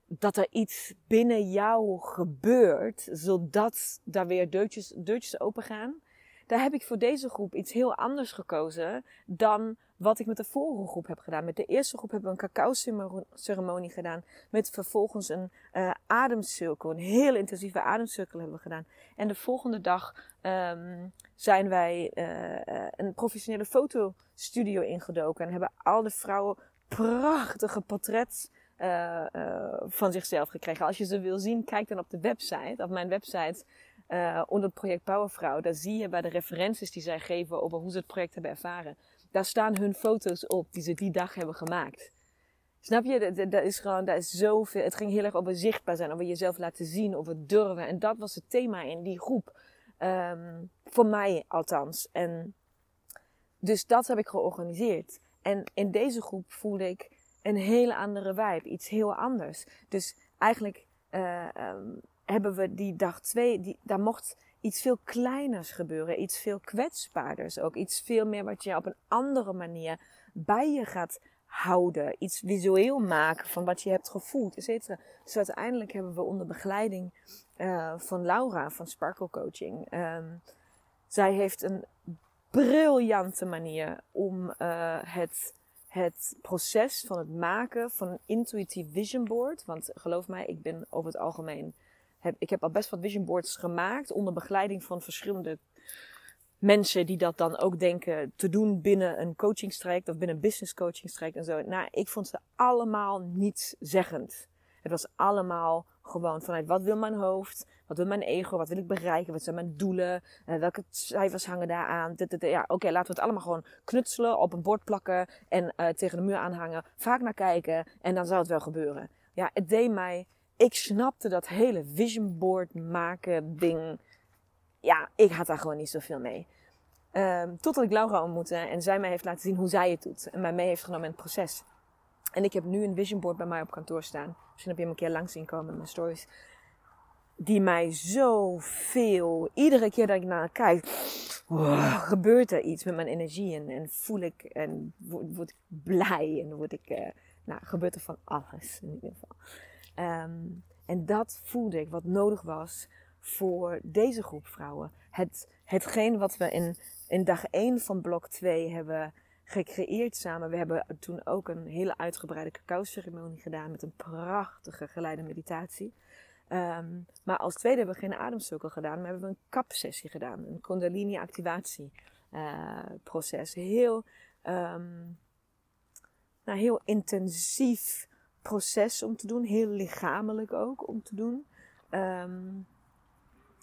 Dat 0.10 0.38
er 0.38 0.48
iets 0.50 0.94
binnen 1.08 1.51
jou 1.51 2.00
gebeurt, 2.00 3.08
zodat 3.12 4.00
daar 4.04 4.28
weer 4.28 4.50
deurtjes, 4.50 4.94
deurtjes 4.96 5.39
open 5.39 5.63
gaan. 5.63 6.01
Daar 6.50 6.62
heb 6.62 6.74
ik 6.74 6.84
voor 6.84 6.98
deze 6.98 7.30
groep 7.30 7.56
iets 7.56 7.72
heel 7.72 7.96
anders 7.96 8.32
gekozen 8.32 9.06
dan 9.25 9.75
wat 9.98 10.20
ik 10.20 10.25
met 10.25 10.38
de 10.38 10.44
vorige 10.44 10.88
groep 10.88 11.08
heb 11.08 11.20
gedaan. 11.20 11.46
Met 11.46 11.56
de 11.56 11.66
eerste 11.66 11.98
groep 11.98 12.12
hebben 12.12 12.36
we 12.36 12.42
een 12.42 12.50
cacao-ceremonie 12.50 13.89
gedaan. 13.89 14.24
Met 14.50 14.70
vervolgens 14.70 15.30
een 15.30 15.51
uh, 15.74 15.92
ademcirkel. 16.08 16.89
Een 16.89 16.98
heel 16.98 17.36
intensieve 17.36 17.82
ademcirkel 17.82 18.39
hebben 18.39 18.58
we 18.58 18.62
gedaan. 18.62 18.86
En 19.16 19.28
de 19.28 19.36
volgende 19.36 19.82
dag 19.82 20.34
um, 20.42 21.13
zijn 21.36 21.70
wij 21.70 22.12
uh, 22.13 22.88
een 22.96 23.13
professionele 23.13 23.66
fotostudio 23.66 24.82
ingedoken. 24.82 25.46
En 25.46 25.51
hebben 25.51 25.72
al 25.78 26.01
de 26.04 26.10
vrouwen 26.10 26.58
prachtige 26.88 27.82
portrets 27.82 28.50
uh, 28.80 29.26
van 29.86 30.12
zichzelf 30.12 30.50
gekregen. 30.50 30.86
Als 30.86 30.98
je 30.98 31.06
ze 31.06 31.20
wil 31.20 31.40
zien, 31.40 31.64
kijk 31.64 31.88
dan 31.88 32.00
op 32.00 32.10
de 32.10 32.20
website, 32.20 32.84
op 32.84 32.90
mijn 32.90 33.10
website. 33.10 33.64
onder 34.46 34.70
het 34.70 34.74
project 34.74 35.04
Powervrouw. 35.04 35.60
Daar 35.60 35.74
zie 35.74 35.98
je 35.98 36.10
bij 36.10 36.22
de 36.22 36.30
referenties 36.30 36.92
die 36.92 37.04
zij 37.04 37.20
geven 37.20 37.62
over 37.62 37.78
hoe 37.78 37.92
ze 37.92 37.98
het 37.98 38.08
project 38.08 38.34
hebben 38.34 38.52
ervaren 38.52 38.98
daar 39.32 39.46
staan 39.46 39.78
hun 39.78 39.94
foto's 39.94 40.48
op 40.48 40.68
die 40.72 40.84
ze 40.84 40.94
die 40.94 41.12
dag 41.12 41.34
hebben 41.34 41.56
gemaakt. 41.56 42.12
Snap 42.80 43.04
je? 43.04 43.48
Dat, 43.50 43.64
is 43.64 43.80
gewoon, 43.80 44.06
dat 44.06 44.18
is 44.18 44.30
zoveel. 44.30 44.84
Het 44.84 44.96
ging 44.96 45.12
heel 45.12 45.24
erg 45.24 45.34
over 45.34 45.56
zichtbaar 45.56 45.96
zijn, 45.96 46.12
over 46.12 46.26
jezelf 46.26 46.58
laten 46.58 46.86
zien, 46.86 47.16
over 47.16 47.48
durven. 47.48 47.88
En 47.88 48.00
dat 48.00 48.18
was 48.18 48.36
het 48.36 48.50
thema 48.50 48.82
in 48.82 49.04
die 49.04 49.20
groep. 49.20 49.60
Um, 50.00 50.72
voor 50.86 51.06
mij 51.06 51.44
althans. 51.48 52.08
En 52.12 52.54
dus 53.60 53.86
dat 53.86 54.08
heb 54.08 54.18
ik 54.18 54.28
georganiseerd. 54.28 55.20
En 55.42 55.64
in 55.74 55.92
deze 55.92 56.22
groep 56.22 56.52
voelde 56.52 56.90
ik 56.90 57.10
een 57.41 57.55
hele 57.55 57.96
andere 57.96 58.34
vibe, 58.34 58.69
iets 58.69 58.89
heel 58.89 59.15
anders. 59.15 59.65
Dus 59.89 60.15
eigenlijk 60.38 60.86
uh, 61.12 61.48
um, 61.58 62.01
hebben 62.25 62.55
we 62.55 62.74
die 62.74 62.96
dag 62.96 63.22
twee, 63.22 63.60
die, 63.60 63.77
daar 63.81 64.00
mocht 64.00 64.38
iets 64.62 64.81
veel 64.81 64.98
kleiners 65.03 65.72
gebeuren, 65.72 66.22
iets 66.22 66.39
veel 66.39 66.60
kwetsbaarders 66.60 67.60
ook, 67.60 67.75
iets 67.75 68.01
veel 68.01 68.25
meer 68.25 68.43
wat 68.43 68.63
je 68.63 68.75
op 68.75 68.86
een 68.86 68.96
andere 69.08 69.53
manier 69.53 70.00
bij 70.34 70.74
je 70.74 70.86
gaat 70.86 71.19
houden, 71.46 72.15
iets 72.19 72.39
visueel 72.39 73.00
maken 73.00 73.48
van 73.48 73.65
wat 73.65 73.81
je 73.81 73.89
hebt 73.89 74.10
gevoeld, 74.10 74.55
et 74.55 74.63
cetera. 74.63 75.00
Dus 75.24 75.38
uiteindelijk 75.38 75.91
hebben 75.91 76.13
we 76.13 76.22
onder 76.22 76.46
begeleiding 76.46 77.12
uh, 77.58 77.93
van 77.98 78.25
Laura 78.25 78.69
van 78.69 78.88
Sparkle 78.88 79.29
Coaching, 79.29 79.93
um, 79.93 80.41
zij 81.08 81.34
heeft 81.34 81.62
een 81.62 81.86
briljante 82.50 83.46
manier 83.46 84.00
om 84.12 84.53
uh, 84.58 85.00
het 85.03 85.53
het 85.89 86.36
proces 86.41 87.03
van 87.08 87.17
het 87.17 87.29
maken 87.29 87.91
van 87.91 88.08
een 88.08 88.19
intuïtief 88.25 88.91
vision 88.91 89.25
board. 89.25 89.65
Want 89.65 89.89
geloof 89.93 90.27
mij, 90.27 90.46
ik 90.46 90.62
ben 90.62 90.86
over 90.89 91.12
het 91.12 91.22
algemeen. 91.22 91.74
Heb, 92.19 92.36
ik 92.38 92.50
heb 92.50 92.63
al 92.63 92.69
best 92.69 92.89
wat 92.89 93.00
vision 93.00 93.25
boards 93.25 93.55
gemaakt 93.55 94.12
onder 94.12 94.34
begeleiding 94.34 94.84
van 94.84 95.01
verschillende 95.01 95.58
mensen 96.58 97.05
die 97.05 97.17
dat 97.17 97.38
dan 97.38 97.58
ook 97.58 97.79
denken 97.79 98.34
te 98.36 98.50
doen 98.50 98.81
binnen 98.81 99.22
een 99.22 99.36
coachingstraject 99.36 100.10
of 100.10 100.17
binnen 100.17 100.36
een 100.36 100.41
business 100.41 100.74
coachingstraject 100.74 101.38
en 101.38 101.43
zo. 101.43 101.62
Nou, 101.62 101.88
ik 101.91 102.08
vond 102.08 102.27
ze 102.27 102.39
allemaal 102.55 103.19
niet 103.19 103.75
zeggend. 103.79 104.49
Het 104.82 104.92
was 104.92 105.08
allemaal 105.16 105.86
gewoon 106.02 106.42
vanuit 106.42 106.68
wat 106.68 106.82
wil 106.82 106.98
mijn 106.98 107.14
hoofd, 107.14 107.68
wat 107.88 107.98
wil 107.98 108.06
mijn 108.06 108.22
ego, 108.22 108.58
wat 108.58 108.70
wil 108.70 108.78
ik 108.78 108.88
bereiken, 108.88 109.34
wat 109.34 109.44
zijn 109.44 109.56
mijn 109.56 109.78
doelen, 109.78 110.24
uh, 110.46 110.56
welke 110.56 110.84
cijfers 110.90 111.46
hangen 111.46 111.68
daar 111.68 111.88
aan. 111.88 112.14
Ja, 112.40 112.64
oké, 112.68 112.92
laten 112.92 113.08
we 113.08 113.14
het 113.14 113.20
allemaal 113.20 113.42
gewoon 113.42 113.66
knutselen, 113.84 114.40
op 114.40 114.54
een 114.54 114.62
bord 114.62 114.84
plakken 114.84 115.28
en 115.48 115.74
uh, 115.78 115.88
tegen 115.88 116.18
de 116.18 116.24
muur 116.24 116.38
aanhangen. 116.38 116.84
Vaak 116.96 117.22
naar 117.22 117.34
kijken 117.34 117.86
en 118.02 118.16
dan 118.16 118.26
zou 118.26 118.40
het 118.40 118.50
wel 118.50 118.60
gebeuren. 118.60 119.10
Ja, 119.34 119.50
het 119.54 119.70
deed 119.70 119.92
mij, 119.92 120.26
ik 120.58 120.74
snapte 120.74 121.30
dat 121.30 121.48
hele 121.48 121.86
vision 121.86 122.38
board 122.38 122.74
maken 122.74 123.58
ding. 123.58 124.00
Ja, 124.80 125.10
ik 125.16 125.32
had 125.32 125.48
daar 125.48 125.60
gewoon 125.60 125.78
niet 125.78 125.90
zoveel 125.90 126.20
mee. 126.20 126.48
Um, 127.14 127.58
totdat 127.58 127.84
ik 127.84 127.92
Laura 127.92 128.24
ontmoette 128.24 128.56
en 128.56 128.82
zij 128.82 129.00
mij 129.00 129.10
heeft 129.10 129.26
laten 129.26 129.42
zien 129.42 129.56
hoe 129.56 129.68
zij 129.68 129.92
het 129.92 130.04
doet. 130.04 130.30
En 130.30 130.42
mij 130.42 130.54
mee 130.54 130.68
heeft 130.68 130.84
genomen 130.84 131.06
in 131.06 131.12
het 131.12 131.20
proces. 131.20 131.64
En 132.32 132.44
ik 132.44 132.54
heb 132.54 132.64
nu 132.64 132.84
een 132.84 132.96
vision 132.96 133.20
board 133.20 133.38
bij 133.38 133.46
mij 133.46 133.62
op 133.62 133.72
kantoor 133.72 134.04
staan. 134.04 134.36
Misschien 134.52 134.70
heb 134.72 134.78
je 134.78 134.82
hem 134.82 134.90
een 134.90 134.96
keer 134.96 135.10
langs 135.10 135.32
zien 135.32 135.46
komen 135.46 135.70
in 135.70 135.76
mijn 135.76 135.88
stories. 135.88 136.28
Die 137.36 137.62
mij 137.62 137.94
zoveel, 137.94 139.50
iedere 139.54 139.92
keer 139.92 140.08
dat 140.08 140.16
ik 140.16 140.28
naar 140.28 140.50
kijk, 140.50 140.88
gebeurt 142.12 142.52
er 142.52 142.62
iets 142.62 142.84
met 142.84 142.96
mijn 142.96 143.08
energie. 143.08 143.56
En, 143.56 143.70
en 143.70 143.90
voel 143.90 144.20
ik, 144.20 144.44
en 144.44 144.94
word, 144.98 145.50
ik 145.50 145.56
blij. 145.84 146.40
En 146.42 146.56
word 146.56 146.72
ik, 146.72 146.90
uh, 146.90 147.08
nou, 147.44 147.60
gebeurt 147.64 147.96
er 147.96 148.02
van 148.02 148.18
alles 148.24 148.80
in 148.82 148.94
ieder 148.94 149.12
geval. 149.14 149.36
Um, 150.24 150.64
en 150.86 151.06
dat 151.06 151.40
voelde 151.44 151.80
ik 151.80 151.90
wat 151.90 152.04
nodig 152.04 152.42
was 152.42 152.88
voor 153.20 153.80
deze 153.84 154.24
groep 154.24 154.48
vrouwen. 154.48 154.92
Het, 155.12 155.48
hetgeen 155.64 156.18
wat 156.18 156.38
we 156.38 156.50
in, 156.50 156.76
in 157.08 157.24
dag 157.24 157.46
1 157.46 157.80
van 157.80 158.02
blok 158.02 158.28
2 158.28 158.70
hebben 158.70 159.14
gecreëerd 159.50 160.15
samen. 160.15 160.50
We 160.50 160.58
hebben 160.58 160.86
toen 161.00 161.25
ook 161.25 161.50
een 161.50 161.65
hele 161.65 161.98
uitgebreide 161.98 162.51
cacao-ceremonie 162.51 163.41
gedaan 163.41 163.72
met 163.72 163.84
een 163.84 163.94
prachtige 163.96 164.88
geleide 164.88 165.22
meditatie. 165.22 165.94
Um, 166.50 167.06
maar 167.24 167.38
als 167.38 167.53
tweede 167.53 167.77
hebben 167.77 167.96
we 167.96 168.01
geen 168.01 168.15
ademcirkel 168.15 168.70
gedaan, 168.70 168.96
maar 168.96 169.10
hebben 169.10 169.22
we 169.22 169.27
een 169.27 169.50
kapsessie 169.50 170.10
gedaan. 170.10 170.46
Een 170.46 170.62
kundalini-activatie 170.62 171.91
uh, 172.34 172.79
proces. 173.03 173.53
Heel, 173.53 174.03
um, 174.44 175.18
nou, 176.44 176.60
heel 176.60 176.82
intensief 176.84 178.08
proces 178.41 179.03
om 179.03 179.15
te 179.15 179.27
doen. 179.27 179.44
Heel 179.44 179.68
lichamelijk 179.68 180.53
ook 180.53 180.88
om 180.88 181.03
te 181.03 181.15
doen. 181.15 181.46
Um, 181.89 182.68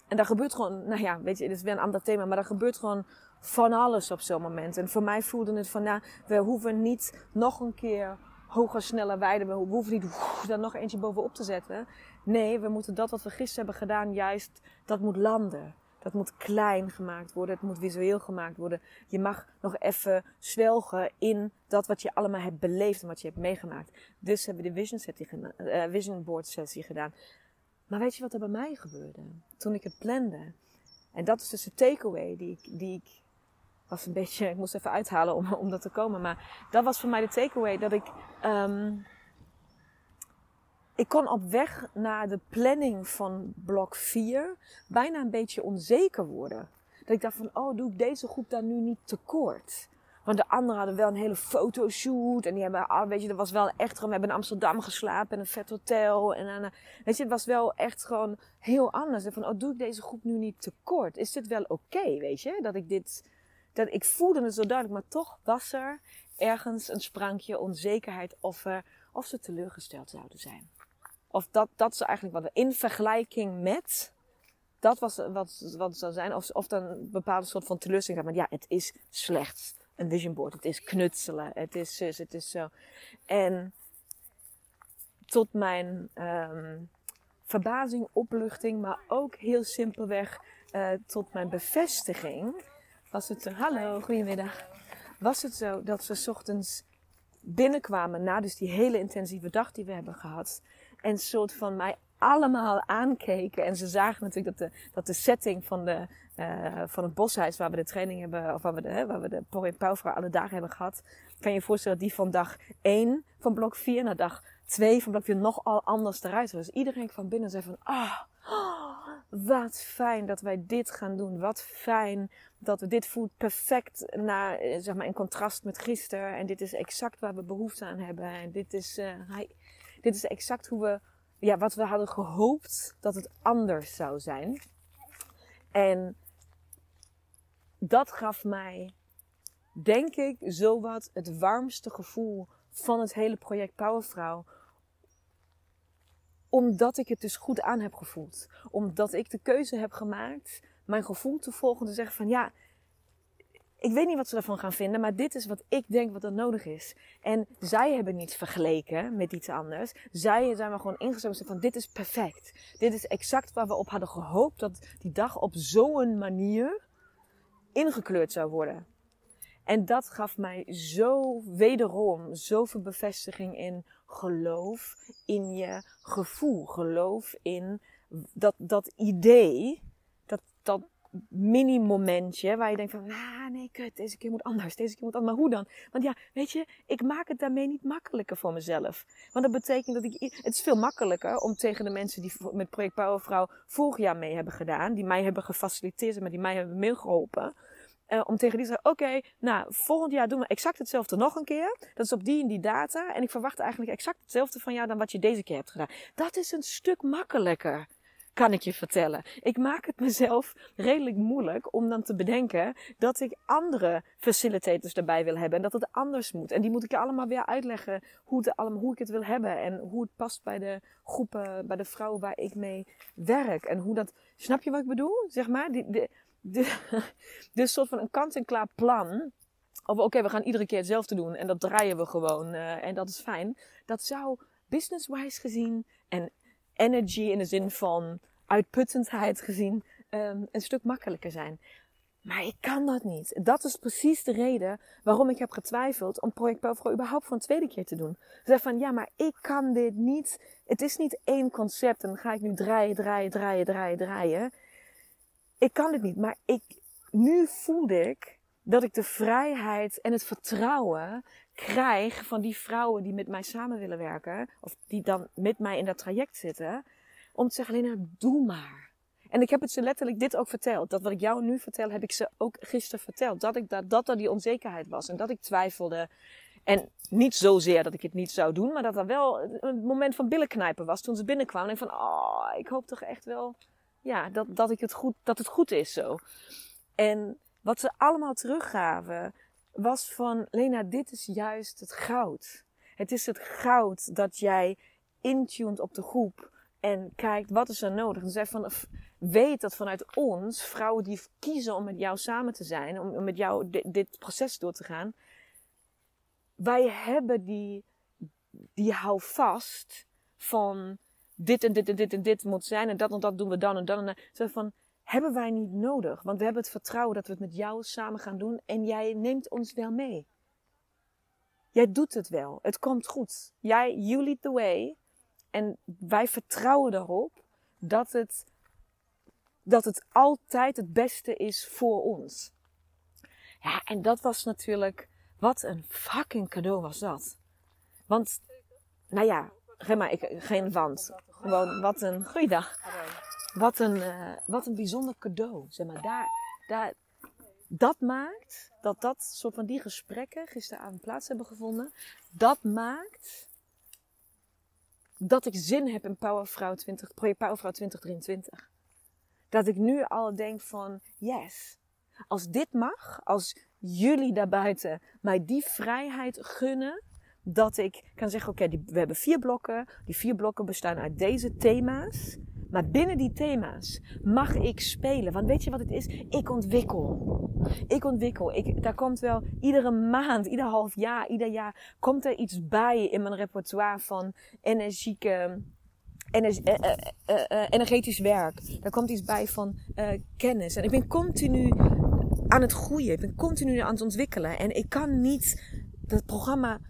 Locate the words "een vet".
55.39-55.71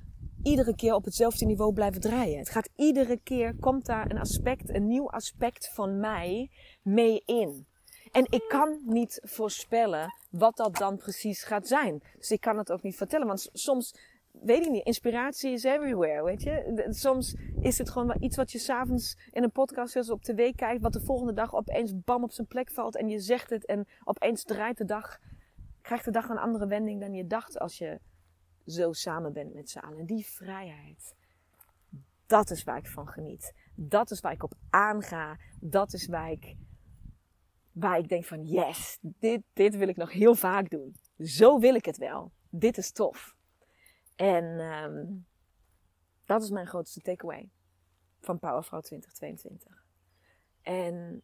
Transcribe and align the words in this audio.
iedere 0.46 0.74
keer 0.74 0.94
op 0.94 1.04
hetzelfde 1.04 1.46
niveau 1.46 1.72
blijven 1.72 2.00
draaien. 2.00 2.38
Het 2.38 2.50
gaat 2.50 2.70
iedere 2.76 3.20
keer, 3.22 3.54
komt 3.60 3.86
daar 3.86 4.10
een 4.10 4.18
aspect, 4.18 4.68
een 4.68 4.86
nieuw 4.86 5.10
aspect 5.10 5.70
van 5.74 6.00
mij 6.00 6.50
mee 6.82 7.22
in. 7.24 7.66
En 8.12 8.26
ik 8.30 8.44
kan 8.48 8.80
niet 8.84 9.20
voorspellen 9.22 10.14
wat 10.30 10.56
dat 10.56 10.76
dan 10.76 10.96
precies 10.96 11.44
gaat 11.44 11.66
zijn. 11.66 12.02
Dus 12.18 12.30
ik 12.30 12.40
kan 12.40 12.58
het 12.58 12.72
ook 12.72 12.82
niet 12.82 12.96
vertellen. 12.96 13.26
Want 13.26 13.48
soms, 13.52 13.94
weet 14.32 14.64
ik 14.64 14.70
niet, 14.70 14.84
inspiratie 14.84 15.52
is 15.52 15.62
everywhere, 15.64 16.24
weet 16.24 16.42
je. 16.42 16.86
Soms 16.88 17.36
is 17.60 17.78
het 17.78 17.90
gewoon 17.90 18.16
iets 18.20 18.36
wat 18.36 18.52
je 18.52 18.58
s'avonds 18.58 19.18
in 19.30 19.42
een 19.42 19.52
podcast 19.52 19.96
of 19.96 20.10
op 20.10 20.22
tv 20.22 20.54
kijkt. 20.54 20.82
Wat 20.82 20.92
de 20.92 21.00
volgende 21.00 21.32
dag 21.32 21.54
opeens 21.54 21.92
bam 22.04 22.22
op 22.22 22.32
zijn 22.32 22.46
plek 22.46 22.70
valt. 22.70 22.96
En 22.96 23.08
je 23.08 23.18
zegt 23.18 23.50
het 23.50 23.66
en 23.66 23.86
opeens 24.04 24.42
draait 24.42 24.78
de 24.78 24.84
dag, 24.84 25.18
krijgt 25.82 26.04
de 26.04 26.10
dag 26.10 26.28
een 26.28 26.38
andere 26.38 26.66
wending 26.66 27.00
dan 27.00 27.14
je 27.14 27.26
dacht 27.26 27.58
als 27.58 27.78
je 27.78 28.00
zo 28.66 28.92
samen 28.92 29.32
bent 29.32 29.54
met 29.54 29.70
z'n 29.70 29.78
allen. 29.78 29.98
En 29.98 30.06
die 30.06 30.26
vrijheid, 30.26 31.14
dat 32.26 32.50
is 32.50 32.64
waar 32.64 32.78
ik 32.78 32.86
van 32.86 33.08
geniet. 33.08 33.54
Dat 33.74 34.10
is 34.10 34.20
waar 34.20 34.32
ik 34.32 34.42
op 34.42 34.52
aanga. 34.70 35.38
Dat 35.60 35.92
is 35.92 36.06
waar 36.06 36.30
ik, 36.30 36.56
waar 37.72 37.98
ik 37.98 38.08
denk 38.08 38.24
van 38.24 38.44
yes, 38.44 38.98
dit, 39.00 39.42
dit 39.52 39.76
wil 39.76 39.88
ik 39.88 39.96
nog 39.96 40.12
heel 40.12 40.34
vaak 40.34 40.70
doen. 40.70 40.96
Zo 41.18 41.58
wil 41.58 41.74
ik 41.74 41.84
het 41.84 41.96
wel. 41.96 42.32
Dit 42.50 42.78
is 42.78 42.92
tof. 42.92 43.36
En 44.16 44.44
um, 44.44 45.26
dat 46.24 46.42
is 46.42 46.50
mijn 46.50 46.66
grootste 46.66 47.00
takeaway 47.00 47.50
van 48.20 48.38
Powervrouw 48.38 48.80
2022. 48.80 49.84
En 50.62 51.22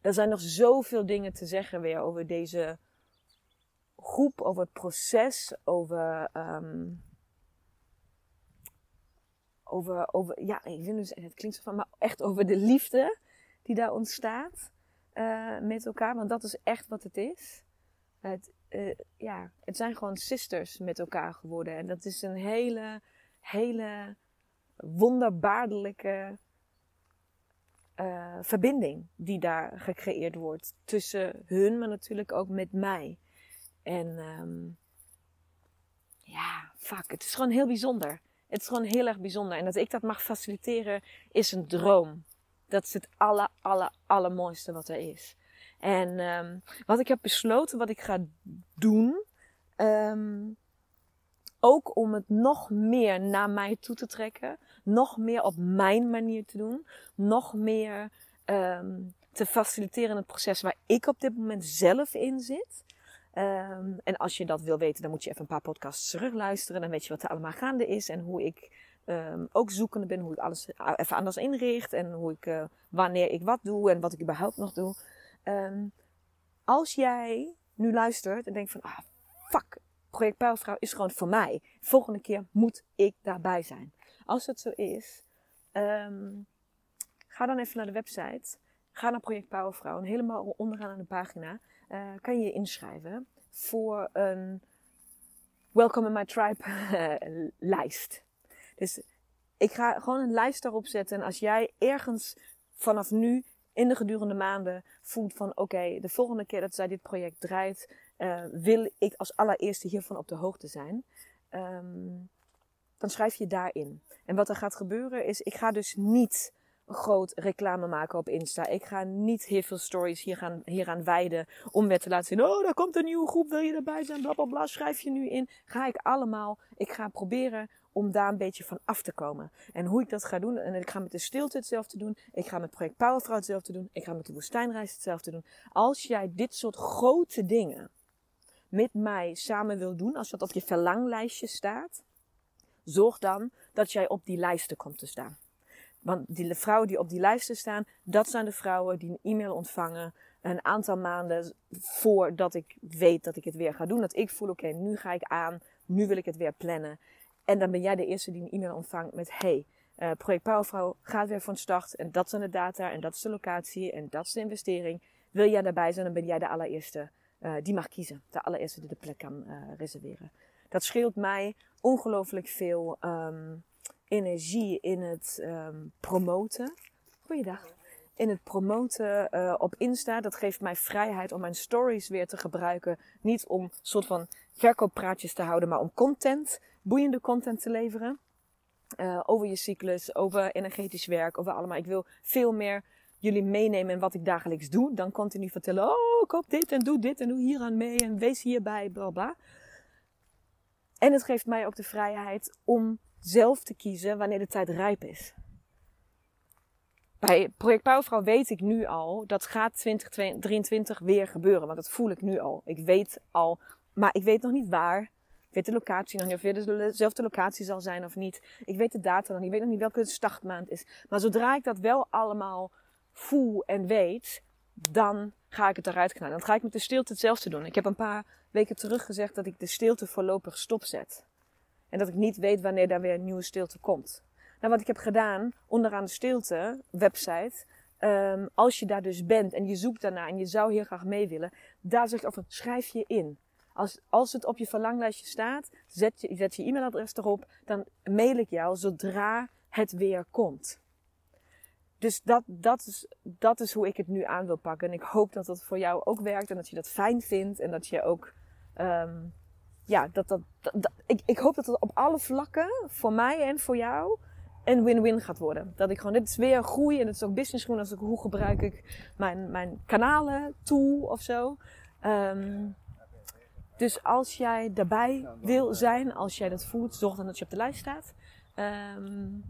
er 0.00 0.14
zijn 0.14 0.28
nog 0.28 0.40
zoveel 0.40 1.06
dingen 1.06 1.32
te 1.32 1.46
zeggen 1.46 1.80
weer 1.80 1.98
over 1.98 2.26
deze 2.26 2.78
groep, 4.04 4.40
over 4.40 4.62
het 4.62 4.72
proces, 4.72 5.56
over, 5.64 6.30
um, 6.32 7.02
over, 9.62 10.12
over, 10.12 10.42
ja, 10.42 10.64
ik 10.64 10.84
vind 10.84 10.96
dus, 10.96 11.10
het 11.14 11.34
klinkt 11.34 11.56
zo 11.56 11.62
van, 11.62 11.74
maar 11.74 11.88
echt 11.98 12.22
over 12.22 12.46
de 12.46 12.56
liefde 12.56 13.18
die 13.62 13.74
daar 13.74 13.92
ontstaat 13.92 14.72
uh, 15.14 15.60
met 15.60 15.86
elkaar, 15.86 16.14
want 16.14 16.28
dat 16.28 16.42
is 16.42 16.58
echt 16.62 16.88
wat 16.88 17.02
het 17.02 17.16
is. 17.16 17.62
Het, 18.20 18.52
uh, 18.70 18.94
ja, 19.16 19.50
het 19.60 19.76
zijn 19.76 19.96
gewoon 19.96 20.16
sisters 20.16 20.78
met 20.78 20.98
elkaar 20.98 21.34
geworden. 21.34 21.76
En 21.76 21.86
dat 21.86 22.04
is 22.04 22.22
een 22.22 22.36
hele, 22.36 23.02
hele 23.40 24.16
wonderbaarlijke 24.76 26.38
uh, 28.00 28.38
verbinding 28.40 29.06
die 29.16 29.38
daar 29.38 29.80
gecreëerd 29.80 30.34
wordt. 30.34 30.74
Tussen 30.84 31.42
hun, 31.46 31.78
maar 31.78 31.88
natuurlijk 31.88 32.32
ook 32.32 32.48
met 32.48 32.72
mij. 32.72 33.18
En 33.84 34.06
um, 34.06 34.76
ja, 36.22 36.70
fuck, 36.76 37.10
het 37.10 37.22
is 37.22 37.34
gewoon 37.34 37.50
heel 37.50 37.66
bijzonder. 37.66 38.20
Het 38.48 38.60
is 38.60 38.68
gewoon 38.68 38.84
heel 38.84 39.06
erg 39.06 39.18
bijzonder. 39.18 39.58
En 39.58 39.64
dat 39.64 39.74
ik 39.74 39.90
dat 39.90 40.02
mag 40.02 40.22
faciliteren 40.22 41.02
is 41.32 41.52
een 41.52 41.66
droom. 41.66 42.24
Dat 42.68 42.84
is 42.84 42.92
het 42.92 43.08
aller, 43.16 43.48
aller, 43.60 43.92
allermooiste 44.06 44.72
wat 44.72 44.88
er 44.88 44.96
is. 44.96 45.36
En 45.78 46.20
um, 46.20 46.62
wat 46.86 47.00
ik 47.00 47.08
heb 47.08 47.18
besloten, 47.22 47.78
wat 47.78 47.88
ik 47.88 48.00
ga 48.00 48.18
doen, 48.74 49.24
um, 49.76 50.56
ook 51.60 51.96
om 51.96 52.14
het 52.14 52.28
nog 52.28 52.70
meer 52.70 53.20
naar 53.20 53.50
mij 53.50 53.76
toe 53.80 53.94
te 53.94 54.06
trekken, 54.06 54.58
nog 54.82 55.16
meer 55.16 55.42
op 55.42 55.54
mijn 55.56 56.10
manier 56.10 56.44
te 56.44 56.58
doen, 56.58 56.86
nog 57.14 57.54
meer 57.54 58.10
te 59.32 59.46
faciliteren 59.46 60.10
in 60.10 60.16
het 60.16 60.26
proces 60.26 60.60
waar 60.60 60.76
ik 60.86 61.06
op 61.06 61.20
dit 61.20 61.36
moment 61.36 61.64
zelf 61.64 62.14
in 62.14 62.40
zit. 62.40 62.84
Um, 63.38 63.98
en 64.04 64.16
als 64.16 64.36
je 64.36 64.46
dat 64.46 64.60
wil 64.60 64.78
weten, 64.78 65.02
dan 65.02 65.10
moet 65.10 65.24
je 65.24 65.30
even 65.30 65.40
een 65.40 65.46
paar 65.46 65.60
podcasts 65.60 66.10
terugluisteren. 66.10 66.80
Dan 66.80 66.90
weet 66.90 67.04
je 67.04 67.08
wat 67.08 67.22
er 67.22 67.28
allemaal 67.28 67.52
gaande 67.52 67.86
is 67.86 68.08
en 68.08 68.20
hoe 68.20 68.42
ik 68.42 68.76
um, 69.04 69.48
ook 69.52 69.70
zoekende 69.70 70.06
ben, 70.06 70.20
hoe 70.20 70.32
ik 70.32 70.38
alles 70.38 70.68
even 70.96 71.16
anders 71.16 71.36
inricht 71.36 71.92
en 71.92 72.12
hoe 72.12 72.32
ik, 72.32 72.46
uh, 72.46 72.64
wanneer 72.88 73.30
ik 73.30 73.42
wat 73.42 73.58
doe 73.62 73.90
en 73.90 74.00
wat 74.00 74.12
ik 74.12 74.20
überhaupt 74.20 74.56
nog 74.56 74.72
doe. 74.72 74.94
Um, 75.44 75.92
als 76.64 76.94
jij 76.94 77.54
nu 77.74 77.92
luistert 77.92 78.46
en 78.46 78.52
denkt 78.52 78.70
van, 78.70 78.80
ah, 78.80 78.98
fuck, 79.48 79.78
project 80.10 80.36
Pijlvrouw 80.36 80.76
is 80.78 80.92
gewoon 80.92 81.10
voor 81.10 81.28
mij. 81.28 81.60
Volgende 81.80 82.20
keer 82.20 82.44
moet 82.50 82.84
ik 82.94 83.14
daarbij 83.22 83.62
zijn. 83.62 83.92
Als 84.24 84.46
dat 84.46 84.60
zo 84.60 84.70
is, 84.70 85.24
ga 87.26 87.46
dan 87.46 87.58
even 87.58 87.76
naar 87.76 87.86
de 87.86 87.92
website. 87.92 88.56
Ga 88.92 89.10
naar 89.10 89.20
Project 89.20 89.48
Powervrouw 89.48 89.98
en 89.98 90.04
helemaal 90.04 90.54
onderaan 90.56 90.90
aan 90.90 90.98
de 90.98 91.04
pagina 91.04 91.60
uh, 91.90 92.14
kan 92.20 92.40
je 92.40 92.52
inschrijven 92.52 93.26
voor 93.50 94.08
een 94.12 94.62
Welcome 95.70 96.06
in 96.06 96.12
My 96.12 96.24
Tribe 96.24 97.50
lijst. 97.58 98.22
Dus 98.76 99.00
ik 99.56 99.72
ga 99.72 100.00
gewoon 100.00 100.20
een 100.20 100.32
lijst 100.32 100.62
daarop 100.62 100.86
zetten. 100.86 101.18
En 101.18 101.24
als 101.24 101.38
jij 101.38 101.70
ergens 101.78 102.36
vanaf 102.74 103.10
nu 103.10 103.44
in 103.72 103.88
de 103.88 103.96
gedurende 103.96 104.34
maanden 104.34 104.84
voelt 105.02 105.32
van 105.32 105.56
oké, 105.56 105.98
de 106.00 106.08
volgende 106.08 106.46
keer 106.46 106.60
dat 106.60 106.74
zij 106.74 106.86
dit 106.86 107.02
project 107.02 107.40
draait, 107.40 107.94
uh, 108.18 108.44
wil 108.52 108.90
ik 108.98 109.14
als 109.16 109.36
allereerste 109.36 109.88
hiervan 109.88 110.16
op 110.16 110.28
de 110.28 110.34
hoogte 110.34 110.66
zijn. 110.66 111.04
Um, 111.50 112.28
dan 112.98 113.10
schrijf 113.10 113.34
je 113.34 113.46
daarin. 113.46 114.02
En 114.24 114.36
wat 114.36 114.48
er 114.48 114.56
gaat 114.56 114.74
gebeuren 114.74 115.24
is, 115.24 115.40
ik 115.40 115.54
ga 115.54 115.70
dus 115.70 115.94
niet 115.96 116.52
groot 116.86 117.32
reclame 117.34 117.86
maken 117.86 118.18
op 118.18 118.28
Insta. 118.28 118.66
Ik 118.66 118.84
ga 118.84 119.02
niet 119.02 119.44
heel 119.44 119.62
veel 119.62 119.78
stories 119.78 120.22
hier 120.22 120.36
gaan, 120.36 120.62
hier 120.64 120.88
aan 120.88 121.04
wijden 121.04 121.46
om 121.70 121.88
weer 121.88 121.98
te 121.98 122.08
laten 122.08 122.26
zien. 122.26 122.42
Oh, 122.42 122.62
daar 122.62 122.74
komt 122.74 122.96
een 122.96 123.04
nieuwe 123.04 123.28
groep, 123.28 123.48
wil 123.48 123.58
je 123.58 123.74
erbij 123.74 124.04
zijn? 124.04 124.20
Blablabla, 124.20 124.44
bla, 124.44 124.58
bla, 124.58 124.66
schrijf 124.66 125.00
je 125.00 125.10
nu 125.10 125.28
in. 125.28 125.48
Ga 125.64 125.86
ik 125.86 125.96
allemaal. 125.96 126.58
Ik 126.76 126.92
ga 126.92 127.08
proberen 127.08 127.70
om 127.92 128.10
daar 128.10 128.28
een 128.28 128.36
beetje 128.36 128.64
van 128.64 128.78
af 128.84 129.02
te 129.02 129.12
komen. 129.12 129.52
En 129.72 129.86
hoe 129.86 130.02
ik 130.02 130.08
dat 130.08 130.24
ga 130.24 130.38
doen, 130.38 130.56
en 130.56 130.74
ik 130.74 130.90
ga 130.90 130.98
met 130.98 131.10
de 131.10 131.18
stilte 131.18 131.56
hetzelfde 131.56 131.98
doen. 131.98 132.16
Ik 132.32 132.46
ga 132.46 132.58
met 132.58 132.70
project 132.70 132.96
Powervrouw 132.96 133.36
hetzelfde 133.36 133.72
doen. 133.72 133.88
Ik 133.92 134.04
ga 134.04 134.12
met 134.12 134.26
de 134.26 134.32
woestijnreis 134.32 134.92
hetzelfde 134.92 135.30
doen. 135.30 135.44
Als 135.68 136.02
jij 136.02 136.30
dit 136.34 136.54
soort 136.54 136.76
grote 136.76 137.46
dingen 137.46 137.90
met 138.68 138.94
mij 138.94 139.34
samen 139.34 139.78
wil 139.78 139.96
doen, 139.96 140.16
als 140.16 140.30
dat 140.30 140.42
op 140.42 140.52
je 140.52 140.60
verlanglijstje 140.60 141.46
staat, 141.46 142.02
zorg 142.84 143.18
dan 143.18 143.50
dat 143.72 143.92
jij 143.92 144.08
op 144.08 144.24
die 144.24 144.36
lijsten 144.36 144.76
komt 144.76 144.98
te 144.98 145.06
staan. 145.06 145.38
Want 146.04 146.36
die 146.36 146.54
vrouwen 146.54 146.88
die 146.88 146.98
op 146.98 147.08
die 147.08 147.20
lijsten 147.20 147.56
staan, 147.56 147.84
dat 148.02 148.28
zijn 148.28 148.44
de 148.44 148.52
vrouwen 148.52 148.98
die 148.98 149.10
een 149.10 149.18
e-mail 149.32 149.54
ontvangen 149.54 150.14
een 150.40 150.64
aantal 150.64 150.96
maanden 150.96 151.54
voordat 151.70 152.54
ik 152.54 152.76
weet 152.80 153.24
dat 153.24 153.36
ik 153.36 153.44
het 153.44 153.54
weer 153.54 153.74
ga 153.74 153.86
doen. 153.86 154.00
Dat 154.00 154.16
ik 154.16 154.30
voel, 154.30 154.48
oké, 154.48 154.66
nu 154.66 154.96
ga 154.96 155.12
ik 155.12 155.22
aan, 155.22 155.58
nu 155.86 156.06
wil 156.06 156.16
ik 156.16 156.24
het 156.24 156.36
weer 156.36 156.52
plannen. 156.52 156.98
En 157.44 157.58
dan 157.58 157.70
ben 157.70 157.80
jij 157.80 157.96
de 157.96 158.06
eerste 158.06 158.30
die 158.30 158.42
een 158.42 158.50
e-mail 158.50 158.74
ontvangt 158.74 159.14
met, 159.14 159.38
hey, 159.38 159.64
uh, 159.98 160.10
project 160.18 160.42
Powervrouw 160.42 160.96
gaat 161.00 161.28
weer 161.28 161.40
van 161.40 161.56
start. 161.56 161.94
En 161.94 162.10
dat 162.10 162.30
zijn 162.30 162.42
de 162.42 162.48
data 162.48 162.90
en 162.90 163.00
dat 163.00 163.14
is 163.14 163.20
de 163.20 163.30
locatie 163.30 163.92
en 163.92 164.06
dat 164.10 164.24
is 164.24 164.32
de 164.32 164.40
investering. 164.40 165.02
Wil 165.30 165.50
jij 165.50 165.62
daarbij 165.62 165.92
zijn, 165.92 166.04
dan 166.04 166.14
ben 166.14 166.24
jij 166.24 166.38
de 166.38 166.48
allereerste 166.48 167.10
uh, 167.40 167.54
die 167.62 167.74
mag 167.74 167.88
kiezen. 167.88 168.22
De 168.30 168.40
allereerste 168.40 168.80
die 168.80 168.88
de 168.88 168.94
plek 168.94 169.18
kan 169.18 169.44
uh, 169.46 169.54
reserveren. 169.76 170.32
Dat 170.68 170.82
scheelt 170.82 171.14
mij 171.14 171.56
ongelooflijk 171.80 172.48
veel 172.48 172.96
um, 173.00 173.64
energie 174.08 174.80
in 174.80 175.00
het 175.00 175.38
um, 175.42 175.92
promoten. 176.00 176.74
Goeiedag. 177.22 177.72
In 178.14 178.28
het 178.28 178.42
promoten 178.42 179.28
uh, 179.30 179.54
op 179.58 179.74
Insta. 179.78 180.20
Dat 180.20 180.34
geeft 180.34 180.60
mij 180.60 180.76
vrijheid 180.76 181.32
om 181.32 181.40
mijn 181.40 181.54
stories 181.54 182.08
weer 182.08 182.26
te 182.26 182.36
gebruiken. 182.36 182.98
Niet 183.20 183.46
om 183.46 183.70
soort 183.82 184.06
van 184.06 184.26
verkooppraatjes 184.52 185.32
te 185.32 185.42
houden, 185.42 185.68
maar 185.68 185.80
om 185.80 185.90
content, 185.94 186.60
boeiende 186.82 187.20
content 187.20 187.62
te 187.62 187.70
leveren. 187.70 188.18
Uh, 189.00 189.20
over 189.26 189.46
je 189.46 189.56
cyclus, 189.56 190.14
over 190.14 190.52
energetisch 190.52 191.06
werk, 191.06 191.38
over 191.38 191.52
allemaal. 191.52 191.78
Ik 191.78 191.86
wil 191.86 192.04
veel 192.22 192.52
meer 192.52 192.82
jullie 193.18 193.42
meenemen 193.42 193.94
in 193.94 193.98
wat 193.98 194.14
ik 194.14 194.24
dagelijks 194.24 194.68
doe. 194.68 194.94
Dan 194.94 195.10
continu 195.10 195.48
vertellen, 195.50 195.84
oh, 195.84 196.26
koop 196.26 196.50
dit 196.50 196.72
en 196.72 196.80
doe 196.80 196.98
dit 196.98 197.20
en 197.20 197.28
doe 197.28 197.38
hier 197.38 197.60
aan 197.60 197.76
mee 197.76 197.98
en 197.98 198.18
wees 198.18 198.42
hierbij, 198.42 198.90
bla 198.90 199.10
bla. 199.10 199.36
En 200.98 201.12
het 201.12 201.24
geeft 201.24 201.46
mij 201.46 201.66
ook 201.66 201.76
de 201.76 201.82
vrijheid 201.82 202.58
om 202.64 202.98
zelf 203.24 203.62
te 203.62 203.74
kiezen 203.74 204.18
wanneer 204.18 204.38
de 204.38 204.46
tijd 204.46 204.68
rijp 204.68 205.04
is. 205.04 205.34
Bij 207.18 207.48
Project 207.56 207.82
Powervrouw 207.82 208.22
weet 208.22 208.50
ik 208.50 208.60
nu 208.60 208.84
al, 208.86 209.26
dat 209.26 209.46
gaat 209.46 209.74
2023 209.74 210.98
weer 210.98 211.26
gebeuren. 211.26 211.66
Want 211.66 211.76
dat 211.76 211.90
voel 211.90 212.10
ik 212.10 212.22
nu 212.22 212.38
al. 212.38 212.62
Ik 212.64 212.84
weet 212.84 213.20
al, 213.30 213.58
maar 213.92 214.14
ik 214.14 214.22
weet 214.22 214.42
nog 214.42 214.52
niet 214.52 214.68
waar. 214.68 215.02
Ik 215.40 215.50
weet 215.50 215.66
de 215.66 215.72
locatie 215.72 216.18
nog 216.18 216.28
niet, 216.28 216.36
of 216.36 216.42
het 216.42 216.66
dezelfde 216.66 217.22
locatie 217.22 217.64
zal 217.64 217.80
zijn 217.80 218.04
of 218.04 218.16
niet. 218.16 218.42
Ik 218.64 218.76
weet 218.76 218.92
de 218.92 219.00
data 219.00 219.32
nog 219.32 219.42
niet, 219.42 219.52
ik 219.52 219.52
weet 219.52 219.60
nog 219.60 219.70
niet 219.70 219.78
welke 219.78 220.04
startmaand 220.04 220.70
is. 220.70 220.86
Maar 221.08 221.20
zodra 221.20 221.54
ik 221.54 221.64
dat 221.64 221.78
wel 221.78 222.06
allemaal 222.10 222.70
voel 223.12 223.64
en 223.64 223.86
weet, 223.86 224.42
dan 224.72 225.32
ga 225.48 225.68
ik 225.68 225.76
het 225.76 225.86
eruit 225.86 226.12
knallen. 226.12 226.38
Dan 226.38 226.46
ga 226.46 226.54
ik 226.54 226.62
met 226.62 226.72
de 226.72 226.78
stilte 226.78 227.12
hetzelfde 227.12 227.50
doen. 227.50 227.66
Ik 227.66 227.74
heb 227.74 227.84
een 227.84 227.94
paar 227.94 228.24
weken 228.50 228.76
terug 228.76 229.04
gezegd 229.04 229.34
dat 229.34 229.46
ik 229.46 229.58
de 229.58 229.66
stilte 229.66 230.06
voorlopig 230.06 230.58
stopzet. 230.58 231.24
En 231.94 232.00
dat 232.00 232.08
ik 232.08 232.14
niet 232.14 232.36
weet 232.36 232.60
wanneer 232.60 232.88
daar 232.88 233.00
weer 233.00 233.14
een 233.14 233.24
nieuwe 233.24 233.42
stilte 233.42 233.78
komt. 233.78 234.22
Nou, 234.60 234.72
wat 234.72 234.80
ik 234.80 234.86
heb 234.86 234.96
gedaan, 234.96 235.50
onderaan 235.66 236.04
de 236.04 236.10
stilte 236.10 236.82
website, 236.90 237.64
um, 237.98 238.48
als 238.54 238.78
je 238.78 238.86
daar 238.86 239.02
dus 239.02 239.24
bent 239.24 239.52
en 239.52 239.64
je 239.64 239.74
zoekt 239.74 240.00
daarna 240.00 240.28
en 240.28 240.38
je 240.38 240.46
zou 240.46 240.72
heel 240.72 240.84
graag 240.84 241.04
mee 241.04 241.28
willen, 241.28 241.52
daar 241.80 242.08
zeg 242.08 242.20
ik 242.20 242.26
over, 242.26 242.44
schrijf 242.46 242.86
je 242.86 243.04
in. 243.06 243.38
Als, 243.72 244.00
als 244.08 244.32
het 244.32 244.46
op 244.46 244.58
je 244.58 244.66
verlanglijstje 244.66 245.26
staat, 245.26 245.70
zet 245.86 246.20
je, 246.20 246.36
zet 246.36 246.54
je 246.54 246.64
e-mailadres 246.64 247.14
erop, 247.14 247.46
dan 247.64 247.84
mail 248.04 248.36
ik 248.36 248.50
jou 248.50 248.76
zodra 248.76 249.48
het 249.68 249.92
weer 249.92 250.24
komt. 250.30 250.80
Dus 251.98 252.22
dat, 252.22 252.42
dat, 252.46 252.86
is, 252.86 253.08
dat 253.22 253.60
is 253.60 253.72
hoe 253.72 253.86
ik 253.86 253.96
het 253.96 254.08
nu 254.08 254.24
aan 254.24 254.46
wil 254.46 254.58
pakken. 254.58 254.88
En 254.88 254.94
ik 254.94 255.02
hoop 255.02 255.32
dat 255.32 255.46
dat 255.46 255.64
voor 255.64 255.78
jou 255.78 256.04
ook 256.04 256.20
werkt 256.20 256.50
en 256.50 256.56
dat 256.56 256.68
je 256.68 256.74
dat 256.74 256.88
fijn 256.88 257.20
vindt 257.20 257.60
en 257.60 257.70
dat 257.70 257.86
je 257.86 258.02
ook 258.02 258.32
um, 258.76 259.34
ja, 259.84 260.08
dat, 260.12 260.28
dat, 260.28 260.40
ik, 261.06 261.20
ik 261.24 261.38
hoop 261.38 261.54
dat 261.54 261.66
het 261.66 261.80
op 261.80 261.90
alle 261.94 262.18
vlakken, 262.18 262.68
voor 262.86 263.12
mij 263.12 263.48
en 263.48 263.58
voor 263.58 263.76
jou, 263.76 264.18
een 264.64 264.84
win-win 264.84 265.20
gaat 265.20 265.38
worden. 265.38 265.72
Dat 265.76 265.90
ik 265.90 265.98
gewoon, 265.98 266.12
dit 266.12 266.28
is 266.28 266.36
weer 266.36 266.62
groei 266.62 267.00
en 267.00 267.06
het 267.06 267.14
is 267.14 267.22
ook 267.22 267.34
business 267.34 267.64
groei. 267.64 267.78
Als 267.78 267.92
ik, 267.92 267.98
hoe 267.98 268.20
gebruik 268.20 268.62
ik 268.62 269.10
mijn, 269.16 269.50
mijn 269.50 269.82
kanalen, 269.86 270.54
tool 270.62 271.00
of 271.00 271.20
zo. 271.20 271.56
Um, 272.06 272.74
dus 273.76 274.02
als 274.02 274.36
jij 274.36 274.72
daarbij 274.72 275.28
wil 275.40 275.74
zijn, 275.74 276.14
als 276.14 276.38
jij 276.38 276.48
dat 276.48 276.64
voelt, 276.64 276.94
zorg 276.94 277.14
dan 277.14 277.26
dat 277.26 277.38
je 277.38 277.44
op 277.44 277.50
de 277.50 277.56
lijst 277.56 277.78
staat. 277.78 278.14
Um, 278.96 279.44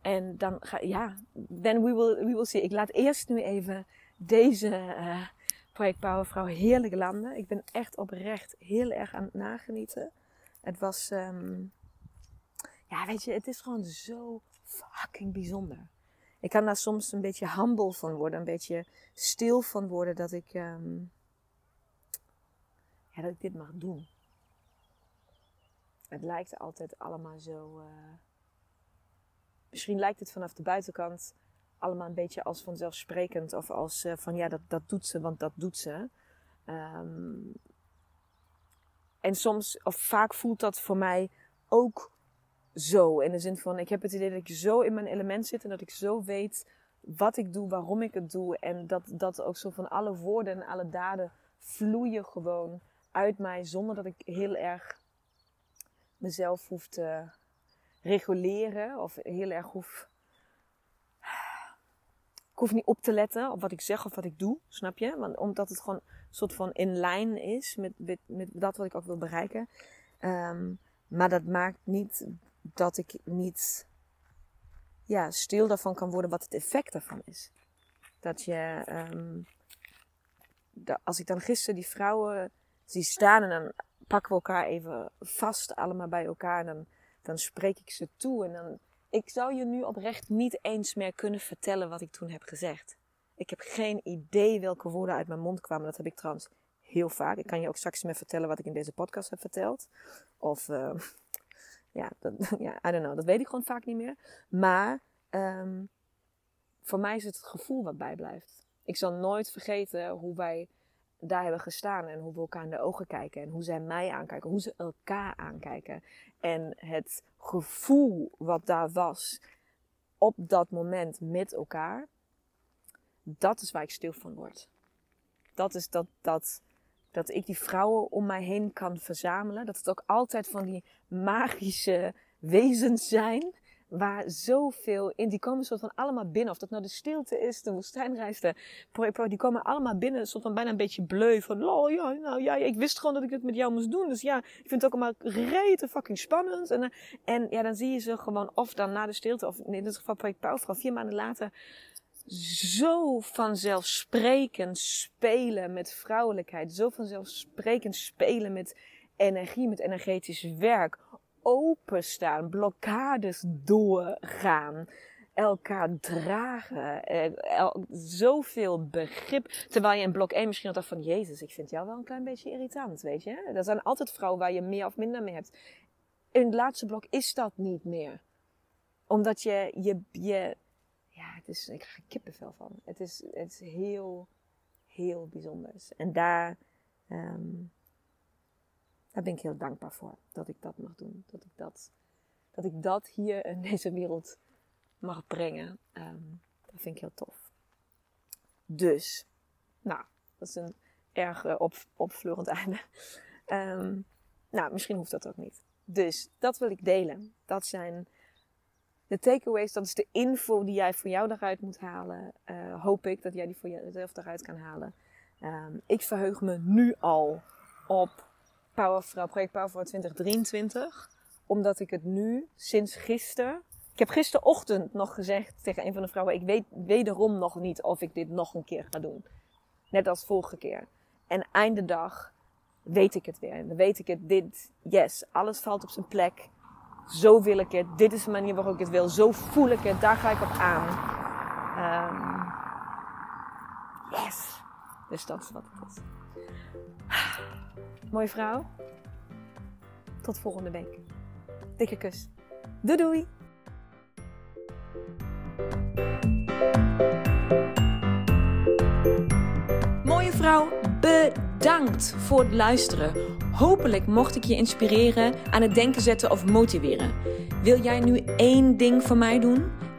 en 0.00 0.36
dan 0.36 0.56
ga, 0.60 0.78
ja, 0.80 1.16
then 1.62 1.82
we 1.82 1.94
will, 1.94 2.24
we 2.24 2.32
will 2.34 2.44
see. 2.44 2.62
Ik 2.62 2.72
laat 2.72 2.90
eerst 2.90 3.28
nu 3.28 3.42
even 3.42 3.86
deze 4.16 4.68
uh, 4.68 5.20
project 5.72 5.98
Powervrouw 5.98 6.44
heerlijk 6.44 6.94
landen. 6.94 7.36
Ik 7.36 7.46
ben 7.46 7.62
echt 7.72 7.96
oprecht 7.96 8.54
heel 8.58 8.90
erg 8.90 9.14
aan 9.14 9.24
het 9.24 9.34
nagenieten. 9.34 10.12
Het 10.60 10.78
was, 10.78 11.10
um, 11.10 11.72
ja, 12.86 13.06
weet 13.06 13.22
je, 13.22 13.32
het 13.32 13.46
is 13.46 13.60
gewoon 13.60 13.84
zo 13.84 14.42
fucking 14.64 15.32
bijzonder. 15.32 15.86
Ik 16.40 16.50
kan 16.50 16.64
daar 16.64 16.76
soms 16.76 17.12
een 17.12 17.20
beetje 17.20 17.50
humble 17.50 17.92
van 17.92 18.12
worden, 18.12 18.38
een 18.38 18.44
beetje 18.44 18.84
stil 19.14 19.62
van 19.62 19.86
worden 19.86 20.14
dat 20.14 20.32
ik, 20.32 20.54
um, 20.54 21.12
ja, 23.08 23.22
dat 23.22 23.30
ik 23.30 23.40
dit 23.40 23.54
mag 23.54 23.70
doen. 23.74 24.06
Het 26.08 26.22
lijkt 26.22 26.58
altijd 26.58 26.98
allemaal 26.98 27.38
zo. 27.38 27.78
Uh, 27.78 27.84
misschien 29.70 29.98
lijkt 29.98 30.20
het 30.20 30.32
vanaf 30.32 30.54
de 30.54 30.62
buitenkant 30.62 31.34
allemaal 31.82 32.06
een 32.06 32.14
beetje 32.14 32.42
als 32.42 32.62
vanzelfsprekend. 32.62 33.52
Of 33.52 33.70
als 33.70 34.04
uh, 34.04 34.12
van 34.16 34.36
ja, 34.36 34.48
dat, 34.48 34.60
dat 34.68 34.82
doet 34.86 35.06
ze, 35.06 35.20
want 35.20 35.40
dat 35.40 35.52
doet 35.54 35.76
ze. 35.76 36.08
Um, 36.66 37.52
en 39.20 39.34
soms, 39.34 39.82
of 39.82 39.96
vaak 39.96 40.34
voelt 40.34 40.60
dat 40.60 40.80
voor 40.80 40.96
mij 40.96 41.30
ook 41.68 42.12
zo. 42.74 43.20
In 43.20 43.30
de 43.30 43.38
zin 43.38 43.56
van, 43.56 43.78
ik 43.78 43.88
heb 43.88 44.02
het 44.02 44.12
idee 44.12 44.30
dat 44.30 44.38
ik 44.38 44.56
zo 44.56 44.80
in 44.80 44.94
mijn 44.94 45.06
element 45.06 45.46
zit 45.46 45.64
en 45.64 45.70
dat 45.70 45.80
ik 45.80 45.90
zo 45.90 46.22
weet 46.22 46.70
wat 47.00 47.36
ik 47.36 47.52
doe, 47.52 47.68
waarom 47.68 48.02
ik 48.02 48.14
het 48.14 48.30
doe. 48.30 48.58
En 48.58 48.86
dat, 48.86 49.02
dat 49.06 49.40
ook 49.40 49.56
zo 49.56 49.70
van 49.70 49.88
alle 49.88 50.16
woorden 50.16 50.54
en 50.54 50.66
alle 50.66 50.88
daden 50.88 51.32
vloeien 51.58 52.24
gewoon 52.24 52.80
uit 53.10 53.38
mij 53.38 53.64
zonder 53.64 53.94
dat 53.94 54.06
ik 54.06 54.22
heel 54.24 54.56
erg 54.56 55.00
mezelf 56.16 56.68
hoef 56.68 56.88
te 56.88 57.24
reguleren 58.00 58.98
of 58.98 59.18
heel 59.22 59.50
erg 59.50 59.66
hoef. 59.66 60.08
Hoef 62.62 62.72
niet 62.72 62.86
op 62.86 63.02
te 63.02 63.12
letten 63.12 63.50
op 63.50 63.60
wat 63.60 63.72
ik 63.72 63.80
zeg 63.80 64.06
of 64.06 64.14
wat 64.14 64.24
ik 64.24 64.38
doe, 64.38 64.58
snap 64.68 64.98
je? 64.98 65.16
Want 65.16 65.36
omdat 65.36 65.68
het 65.68 65.80
gewoon 65.80 66.00
een 66.04 66.26
soort 66.30 66.52
van 66.52 66.72
in 66.72 66.96
lijn 66.96 67.42
is 67.42 67.76
met, 67.76 67.92
met, 67.96 68.48
dat 68.52 68.76
wat 68.76 68.86
ik 68.86 68.94
ook 68.94 69.04
wil 69.04 69.18
bereiken. 69.18 69.68
Um, 70.20 70.78
maar 71.08 71.28
dat 71.28 71.44
maakt 71.44 71.78
niet 71.84 72.26
dat 72.62 72.96
ik 72.96 73.14
niet 73.24 73.86
ja, 75.04 75.30
stil 75.30 75.66
daarvan 75.66 75.94
kan 75.94 76.10
worden 76.10 76.30
wat 76.30 76.42
het 76.42 76.54
effect 76.54 76.92
daarvan 76.92 77.22
is. 77.24 77.50
Dat 78.20 78.42
je, 78.42 78.84
um, 78.88 79.46
als 81.02 81.20
ik 81.20 81.26
dan 81.26 81.40
gisteren 81.40 81.74
die 81.74 81.88
vrouwen 81.88 82.50
zie 82.84 83.04
staan 83.04 83.42
en 83.42 83.48
dan 83.48 83.72
pakken 84.06 84.28
we 84.28 84.34
elkaar 84.34 84.66
even 84.66 85.10
vast, 85.20 85.74
allemaal 85.74 86.08
bij 86.08 86.24
elkaar. 86.24 86.60
En 86.60 86.66
dan, 86.66 86.86
dan 87.22 87.38
spreek 87.38 87.78
ik 87.78 87.90
ze 87.90 88.08
toe. 88.16 88.44
En 88.44 88.52
dan, 88.52 88.78
ik 89.12 89.30
zou 89.30 89.54
je 89.54 89.64
nu 89.64 89.82
oprecht 89.82 90.28
niet 90.28 90.58
eens 90.62 90.94
meer 90.94 91.12
kunnen 91.12 91.40
vertellen 91.40 91.88
wat 91.88 92.00
ik 92.00 92.10
toen 92.10 92.30
heb 92.30 92.42
gezegd. 92.42 92.96
Ik 93.34 93.50
heb 93.50 93.60
geen 93.60 94.00
idee 94.04 94.60
welke 94.60 94.88
woorden 94.88 95.14
uit 95.14 95.26
mijn 95.26 95.40
mond 95.40 95.60
kwamen. 95.60 95.86
Dat 95.86 95.96
heb 95.96 96.06
ik 96.06 96.14
trouwens 96.14 96.48
heel 96.80 97.08
vaak. 97.08 97.36
Ik 97.36 97.46
kan 97.46 97.60
je 97.60 97.68
ook 97.68 97.76
straks 97.76 98.02
meer 98.02 98.14
vertellen 98.14 98.48
wat 98.48 98.58
ik 98.58 98.64
in 98.64 98.72
deze 98.72 98.92
podcast 98.92 99.30
heb 99.30 99.40
verteld. 99.40 99.88
Of, 100.36 100.68
uh, 100.68 100.94
ja, 102.00 102.10
dat, 102.18 102.32
ja, 102.58 102.76
I 102.88 102.90
don't 102.90 103.02
know. 103.02 103.16
Dat 103.16 103.24
weet 103.24 103.40
ik 103.40 103.46
gewoon 103.46 103.64
vaak 103.64 103.84
niet 103.84 103.96
meer. 103.96 104.16
Maar 104.48 105.00
um, 105.30 105.88
voor 106.82 106.98
mij 106.98 107.16
is 107.16 107.24
het 107.24 107.36
het 107.36 107.46
gevoel 107.46 107.82
wat 107.82 107.98
bijblijft. 107.98 108.66
Ik 108.84 108.96
zal 108.96 109.12
nooit 109.12 109.50
vergeten 109.50 110.10
hoe 110.10 110.34
wij 110.34 110.68
daar 111.24 111.42
hebben 111.42 111.60
gestaan 111.60 112.06
en 112.06 112.20
hoe 112.20 112.32
we 112.32 112.40
elkaar 112.40 112.64
in 112.64 112.70
de 112.70 112.80
ogen 112.80 113.06
kijken 113.06 113.42
en 113.42 113.48
hoe 113.48 113.62
zij 113.62 113.80
mij 113.80 114.10
aankijken, 114.10 114.50
hoe 114.50 114.60
ze 114.60 114.74
elkaar 114.76 115.36
aankijken. 115.36 116.02
En 116.40 116.72
het 116.76 117.22
gevoel 117.38 118.30
wat 118.38 118.66
daar 118.66 118.90
was 118.90 119.40
op 120.18 120.34
dat 120.36 120.70
moment 120.70 121.20
met 121.20 121.52
elkaar, 121.52 122.08
dat 123.22 123.60
is 123.60 123.70
waar 123.70 123.82
ik 123.82 123.90
stil 123.90 124.12
van 124.12 124.34
word. 124.34 124.68
Dat 125.54 125.74
is 125.74 125.88
dat, 125.88 126.06
dat, 126.20 126.62
dat 127.10 127.28
ik 127.28 127.46
die 127.46 127.58
vrouwen 127.58 128.10
om 128.10 128.26
mij 128.26 128.42
heen 128.42 128.72
kan 128.72 128.98
verzamelen. 128.98 129.66
Dat 129.66 129.76
het 129.76 129.88
ook 129.88 130.02
altijd 130.06 130.48
van 130.48 130.64
die 130.64 130.84
magische 131.08 132.14
wezens 132.38 133.08
zijn 133.08 133.54
waar 133.92 134.24
zoveel 134.26 135.12
in, 135.16 135.28
die 135.28 135.38
komen 135.38 135.64
soort 135.64 135.80
van 135.80 135.92
allemaal 135.94 136.30
binnen. 136.30 136.52
Of 136.52 136.58
dat 136.58 136.70
nou 136.70 136.82
de 136.82 136.88
stilte 136.88 137.40
is, 137.40 137.62
de 137.62 137.72
woestijnreis, 137.72 138.40
de 138.40 138.54
die 139.28 139.36
komen 139.36 139.62
allemaal 139.62 139.98
binnen, 139.98 140.26
soort 140.26 140.42
van 140.42 140.54
bijna 140.54 140.70
een 140.70 140.76
beetje 140.76 141.02
bleu. 141.02 141.40
Van, 141.40 141.64
oh 141.64 141.90
ja, 141.90 142.12
nou 142.12 142.42
ja, 142.42 142.54
ik 142.56 142.76
wist 142.76 142.98
gewoon 142.98 143.14
dat 143.14 143.22
ik 143.22 143.30
het 143.30 143.42
met 143.42 143.54
jou 143.54 143.72
moest 143.72 143.90
doen. 143.90 144.08
Dus 144.08 144.20
ja, 144.20 144.38
ik 144.38 144.68
vind 144.68 144.82
het 144.82 144.84
ook 144.84 144.92
allemaal 144.92 145.14
rete 145.18 145.88
fucking 145.88 146.18
spannend. 146.18 146.70
En, 146.70 146.82
eh, 146.82 146.88
en 147.24 147.46
ja, 147.50 147.62
dan 147.62 147.74
zie 147.74 147.92
je 147.92 147.98
ze 147.98 148.16
gewoon, 148.16 148.50
of 148.54 148.74
dan 148.74 148.92
na 148.92 149.06
de 149.06 149.12
stilte, 149.12 149.46
of 149.46 149.58
in 149.58 149.84
dit 149.84 149.96
geval 149.96 150.14
Project 150.14 150.40
Pauwvrouw, 150.40 150.74
vier 150.74 150.92
maanden 150.92 151.14
later, 151.14 151.52
zo 152.26 153.20
vanzelfsprekend 153.20 154.78
spelen 154.78 155.72
met 155.72 155.92
vrouwelijkheid. 155.92 156.72
Zo 156.72 156.88
vanzelfsprekend 156.88 157.96
spelen 157.96 158.52
met 158.52 158.76
energie, 159.16 159.68
met 159.68 159.80
energetisch 159.80 160.42
werk 160.42 160.98
openstaan, 161.42 162.48
blokkades 162.48 163.44
doorgaan, 163.46 164.86
elkaar 165.34 165.98
dragen, 166.00 167.04
eh, 167.04 167.74
zoveel 167.90 168.88
begrip. 168.88 169.46
Terwijl 169.68 169.98
je 169.98 170.04
in 170.04 170.12
blok 170.12 170.32
1 170.32 170.46
misschien 170.46 170.74
had 170.74 170.86
van, 170.86 171.02
Jezus, 171.02 171.42
ik 171.42 171.50
vind 171.50 171.70
jou 171.70 171.86
wel 171.86 171.96
een 171.96 172.04
klein 172.04 172.24
beetje 172.24 172.50
irritant, 172.50 173.00
weet 173.00 173.22
je. 173.22 173.50
Er 173.54 173.64
zijn 173.64 173.82
altijd 173.82 174.10
vrouwen 174.10 174.40
waar 174.40 174.52
je 174.52 174.62
meer 174.62 174.86
of 174.86 174.96
minder 174.96 175.22
mee 175.22 175.34
hebt. 175.34 175.58
In 176.30 176.44
het 176.44 176.54
laatste 176.54 176.86
blok 176.86 177.06
is 177.10 177.34
dat 177.34 177.52
niet 177.54 177.84
meer. 177.84 178.20
Omdat 179.06 179.42
je, 179.42 179.72
je, 179.80 180.00
je 180.10 180.56
ja, 181.12 181.34
het 181.34 181.48
is, 181.48 181.68
ik 181.68 181.78
krijg 181.78 181.96
er 181.96 182.02
kippenvel 182.08 182.52
van. 182.52 182.70
Het 182.84 183.00
is, 183.00 183.24
het 183.32 183.52
is 183.52 183.60
heel, 183.60 184.28
heel 184.86 185.28
bijzonders. 185.28 185.92
En 185.96 186.12
daar, 186.12 186.56
um, 187.08 187.72
daar 189.12 189.22
ben 189.22 189.32
ik 189.32 189.40
heel 189.40 189.56
dankbaar 189.56 189.92
voor 189.92 190.18
dat 190.32 190.48
ik 190.48 190.56
dat 190.60 190.78
mag 190.78 190.94
doen. 190.94 191.24
Dat 191.26 191.44
ik 191.44 191.50
dat, 191.54 191.90
dat, 192.50 192.64
ik 192.64 192.82
dat 192.82 193.06
hier 193.06 193.46
in 193.46 193.62
deze 193.70 193.92
wereld 193.92 194.38
mag 194.98 195.26
brengen. 195.26 195.78
Um, 195.92 196.40
dat 196.66 196.80
vind 196.80 196.94
ik 196.94 197.00
heel 197.00 197.14
tof. 197.14 197.50
Dus, 198.66 199.26
nou, 199.80 200.04
dat 200.38 200.48
is 200.48 200.54
een 200.54 200.74
erg 201.12 201.44
uh, 201.44 201.54
op, 201.58 201.74
einde. 202.44 202.80
Um, 203.46 204.04
nou, 204.50 204.72
misschien 204.72 204.96
hoeft 204.96 205.10
dat 205.10 205.28
ook 205.28 205.36
niet. 205.36 205.62
Dus 205.84 206.28
dat 206.38 206.58
wil 206.58 206.70
ik 206.70 206.84
delen. 206.84 207.34
Dat 207.44 207.66
zijn 207.66 208.06
de 209.06 209.18
takeaways. 209.18 209.72
Dat 209.72 209.84
is 209.84 209.94
de 209.94 210.06
info 210.12 210.64
die 210.64 210.74
jij 210.74 210.94
voor 210.94 211.10
jou 211.10 211.32
eruit 211.32 211.60
moet 211.60 211.78
halen. 211.78 212.32
Uh, 212.46 212.82
hoop 212.82 213.06
ik 213.06 213.22
dat 213.22 213.34
jij 213.34 213.46
die 213.46 213.56
voor 213.56 213.68
jezelf 213.68 214.16
eruit 214.16 214.42
kan 214.42 214.56
halen. 214.56 214.94
Um, 215.40 215.80
ik 215.86 216.02
verheug 216.02 216.40
me 216.40 216.58
nu 216.58 216.94
al 216.98 217.42
op 217.86 218.31
Powervrouw, 218.74 219.26
project 219.26 219.52
Powervrouw 219.52 219.82
2023. 219.82 221.10
Omdat 221.46 221.80
ik 221.80 221.90
het 221.90 222.04
nu, 222.04 222.48
sinds 222.56 222.96
gisteren... 222.96 223.62
Ik 223.92 223.98
heb 223.98 224.08
gisterochtend 224.08 224.92
nog 224.92 225.14
gezegd 225.14 225.54
tegen 225.62 225.86
een 225.86 225.92
van 225.92 226.02
de 226.02 226.08
vrouwen... 226.08 226.34
Ik 226.34 226.42
weet 226.42 226.64
wederom 226.86 227.38
nog 227.38 227.54
niet 227.54 227.82
of 227.82 228.00
ik 228.00 228.14
dit 228.14 228.28
nog 228.28 228.54
een 228.54 228.64
keer 228.64 228.86
ga 228.90 228.98
doen. 228.98 229.24
Net 229.90 230.08
als 230.08 230.24
vorige 230.24 230.56
keer. 230.56 230.88
En 231.26 231.46
einde 231.52 231.84
dag 231.84 232.32
weet 232.82 233.14
ik 233.14 233.26
het 233.26 233.38
weer. 233.38 233.52
En 233.52 233.68
dan 233.68 233.76
weet 233.76 233.98
ik 233.98 234.06
het. 234.06 234.28
Dit, 234.28 234.70
yes, 234.82 235.24
alles 235.32 235.58
valt 235.58 235.82
op 235.82 235.90
zijn 235.90 236.08
plek. 236.08 236.48
Zo 237.06 237.42
wil 237.42 237.58
ik 237.58 237.72
het. 237.72 237.86
Dit 237.96 238.12
is 238.12 238.24
de 238.24 238.30
manier 238.30 238.54
waarop 238.54 238.74
ik 238.74 238.80
het 238.80 238.88
wil. 238.88 239.08
Zo 239.08 239.32
voel 239.32 239.68
ik 239.68 239.80
het. 239.80 240.00
Daar 240.00 240.16
ga 240.16 240.30
ik 240.30 240.42
op 240.42 240.50
aan. 240.58 240.88
Um, 241.78 242.52
yes. 244.24 244.60
Dus 245.08 245.26
dat 245.26 245.42
is 245.42 245.50
wat 245.50 245.64
het 245.72 245.88
is. 245.88 246.21
Mooie 248.10 248.28
vrouw. 248.28 248.66
Tot 250.22 250.38
volgende 250.38 250.70
week. 250.70 250.98
Dikke 251.76 251.96
kus. 251.96 252.28
Doei 252.80 252.96
doei. 252.96 253.26
Mooie 260.04 260.32
vrouw, 260.32 260.68
bedankt 261.00 262.14
voor 262.18 262.40
het 262.40 262.52
luisteren. 262.52 263.12
Hopelijk 263.52 264.06
mocht 264.06 264.36
ik 264.36 264.44
je 264.44 264.56
inspireren, 264.56 265.34
aan 265.50 265.62
het 265.62 265.74
denken 265.74 266.02
zetten 266.02 266.30
of 266.30 266.46
motiveren. 266.46 267.10
Wil 267.62 267.80
jij 267.80 268.00
nu 268.00 268.16
één 268.36 268.76
ding 268.76 269.02
voor 269.02 269.16
mij 269.16 269.38
doen? 269.38 269.64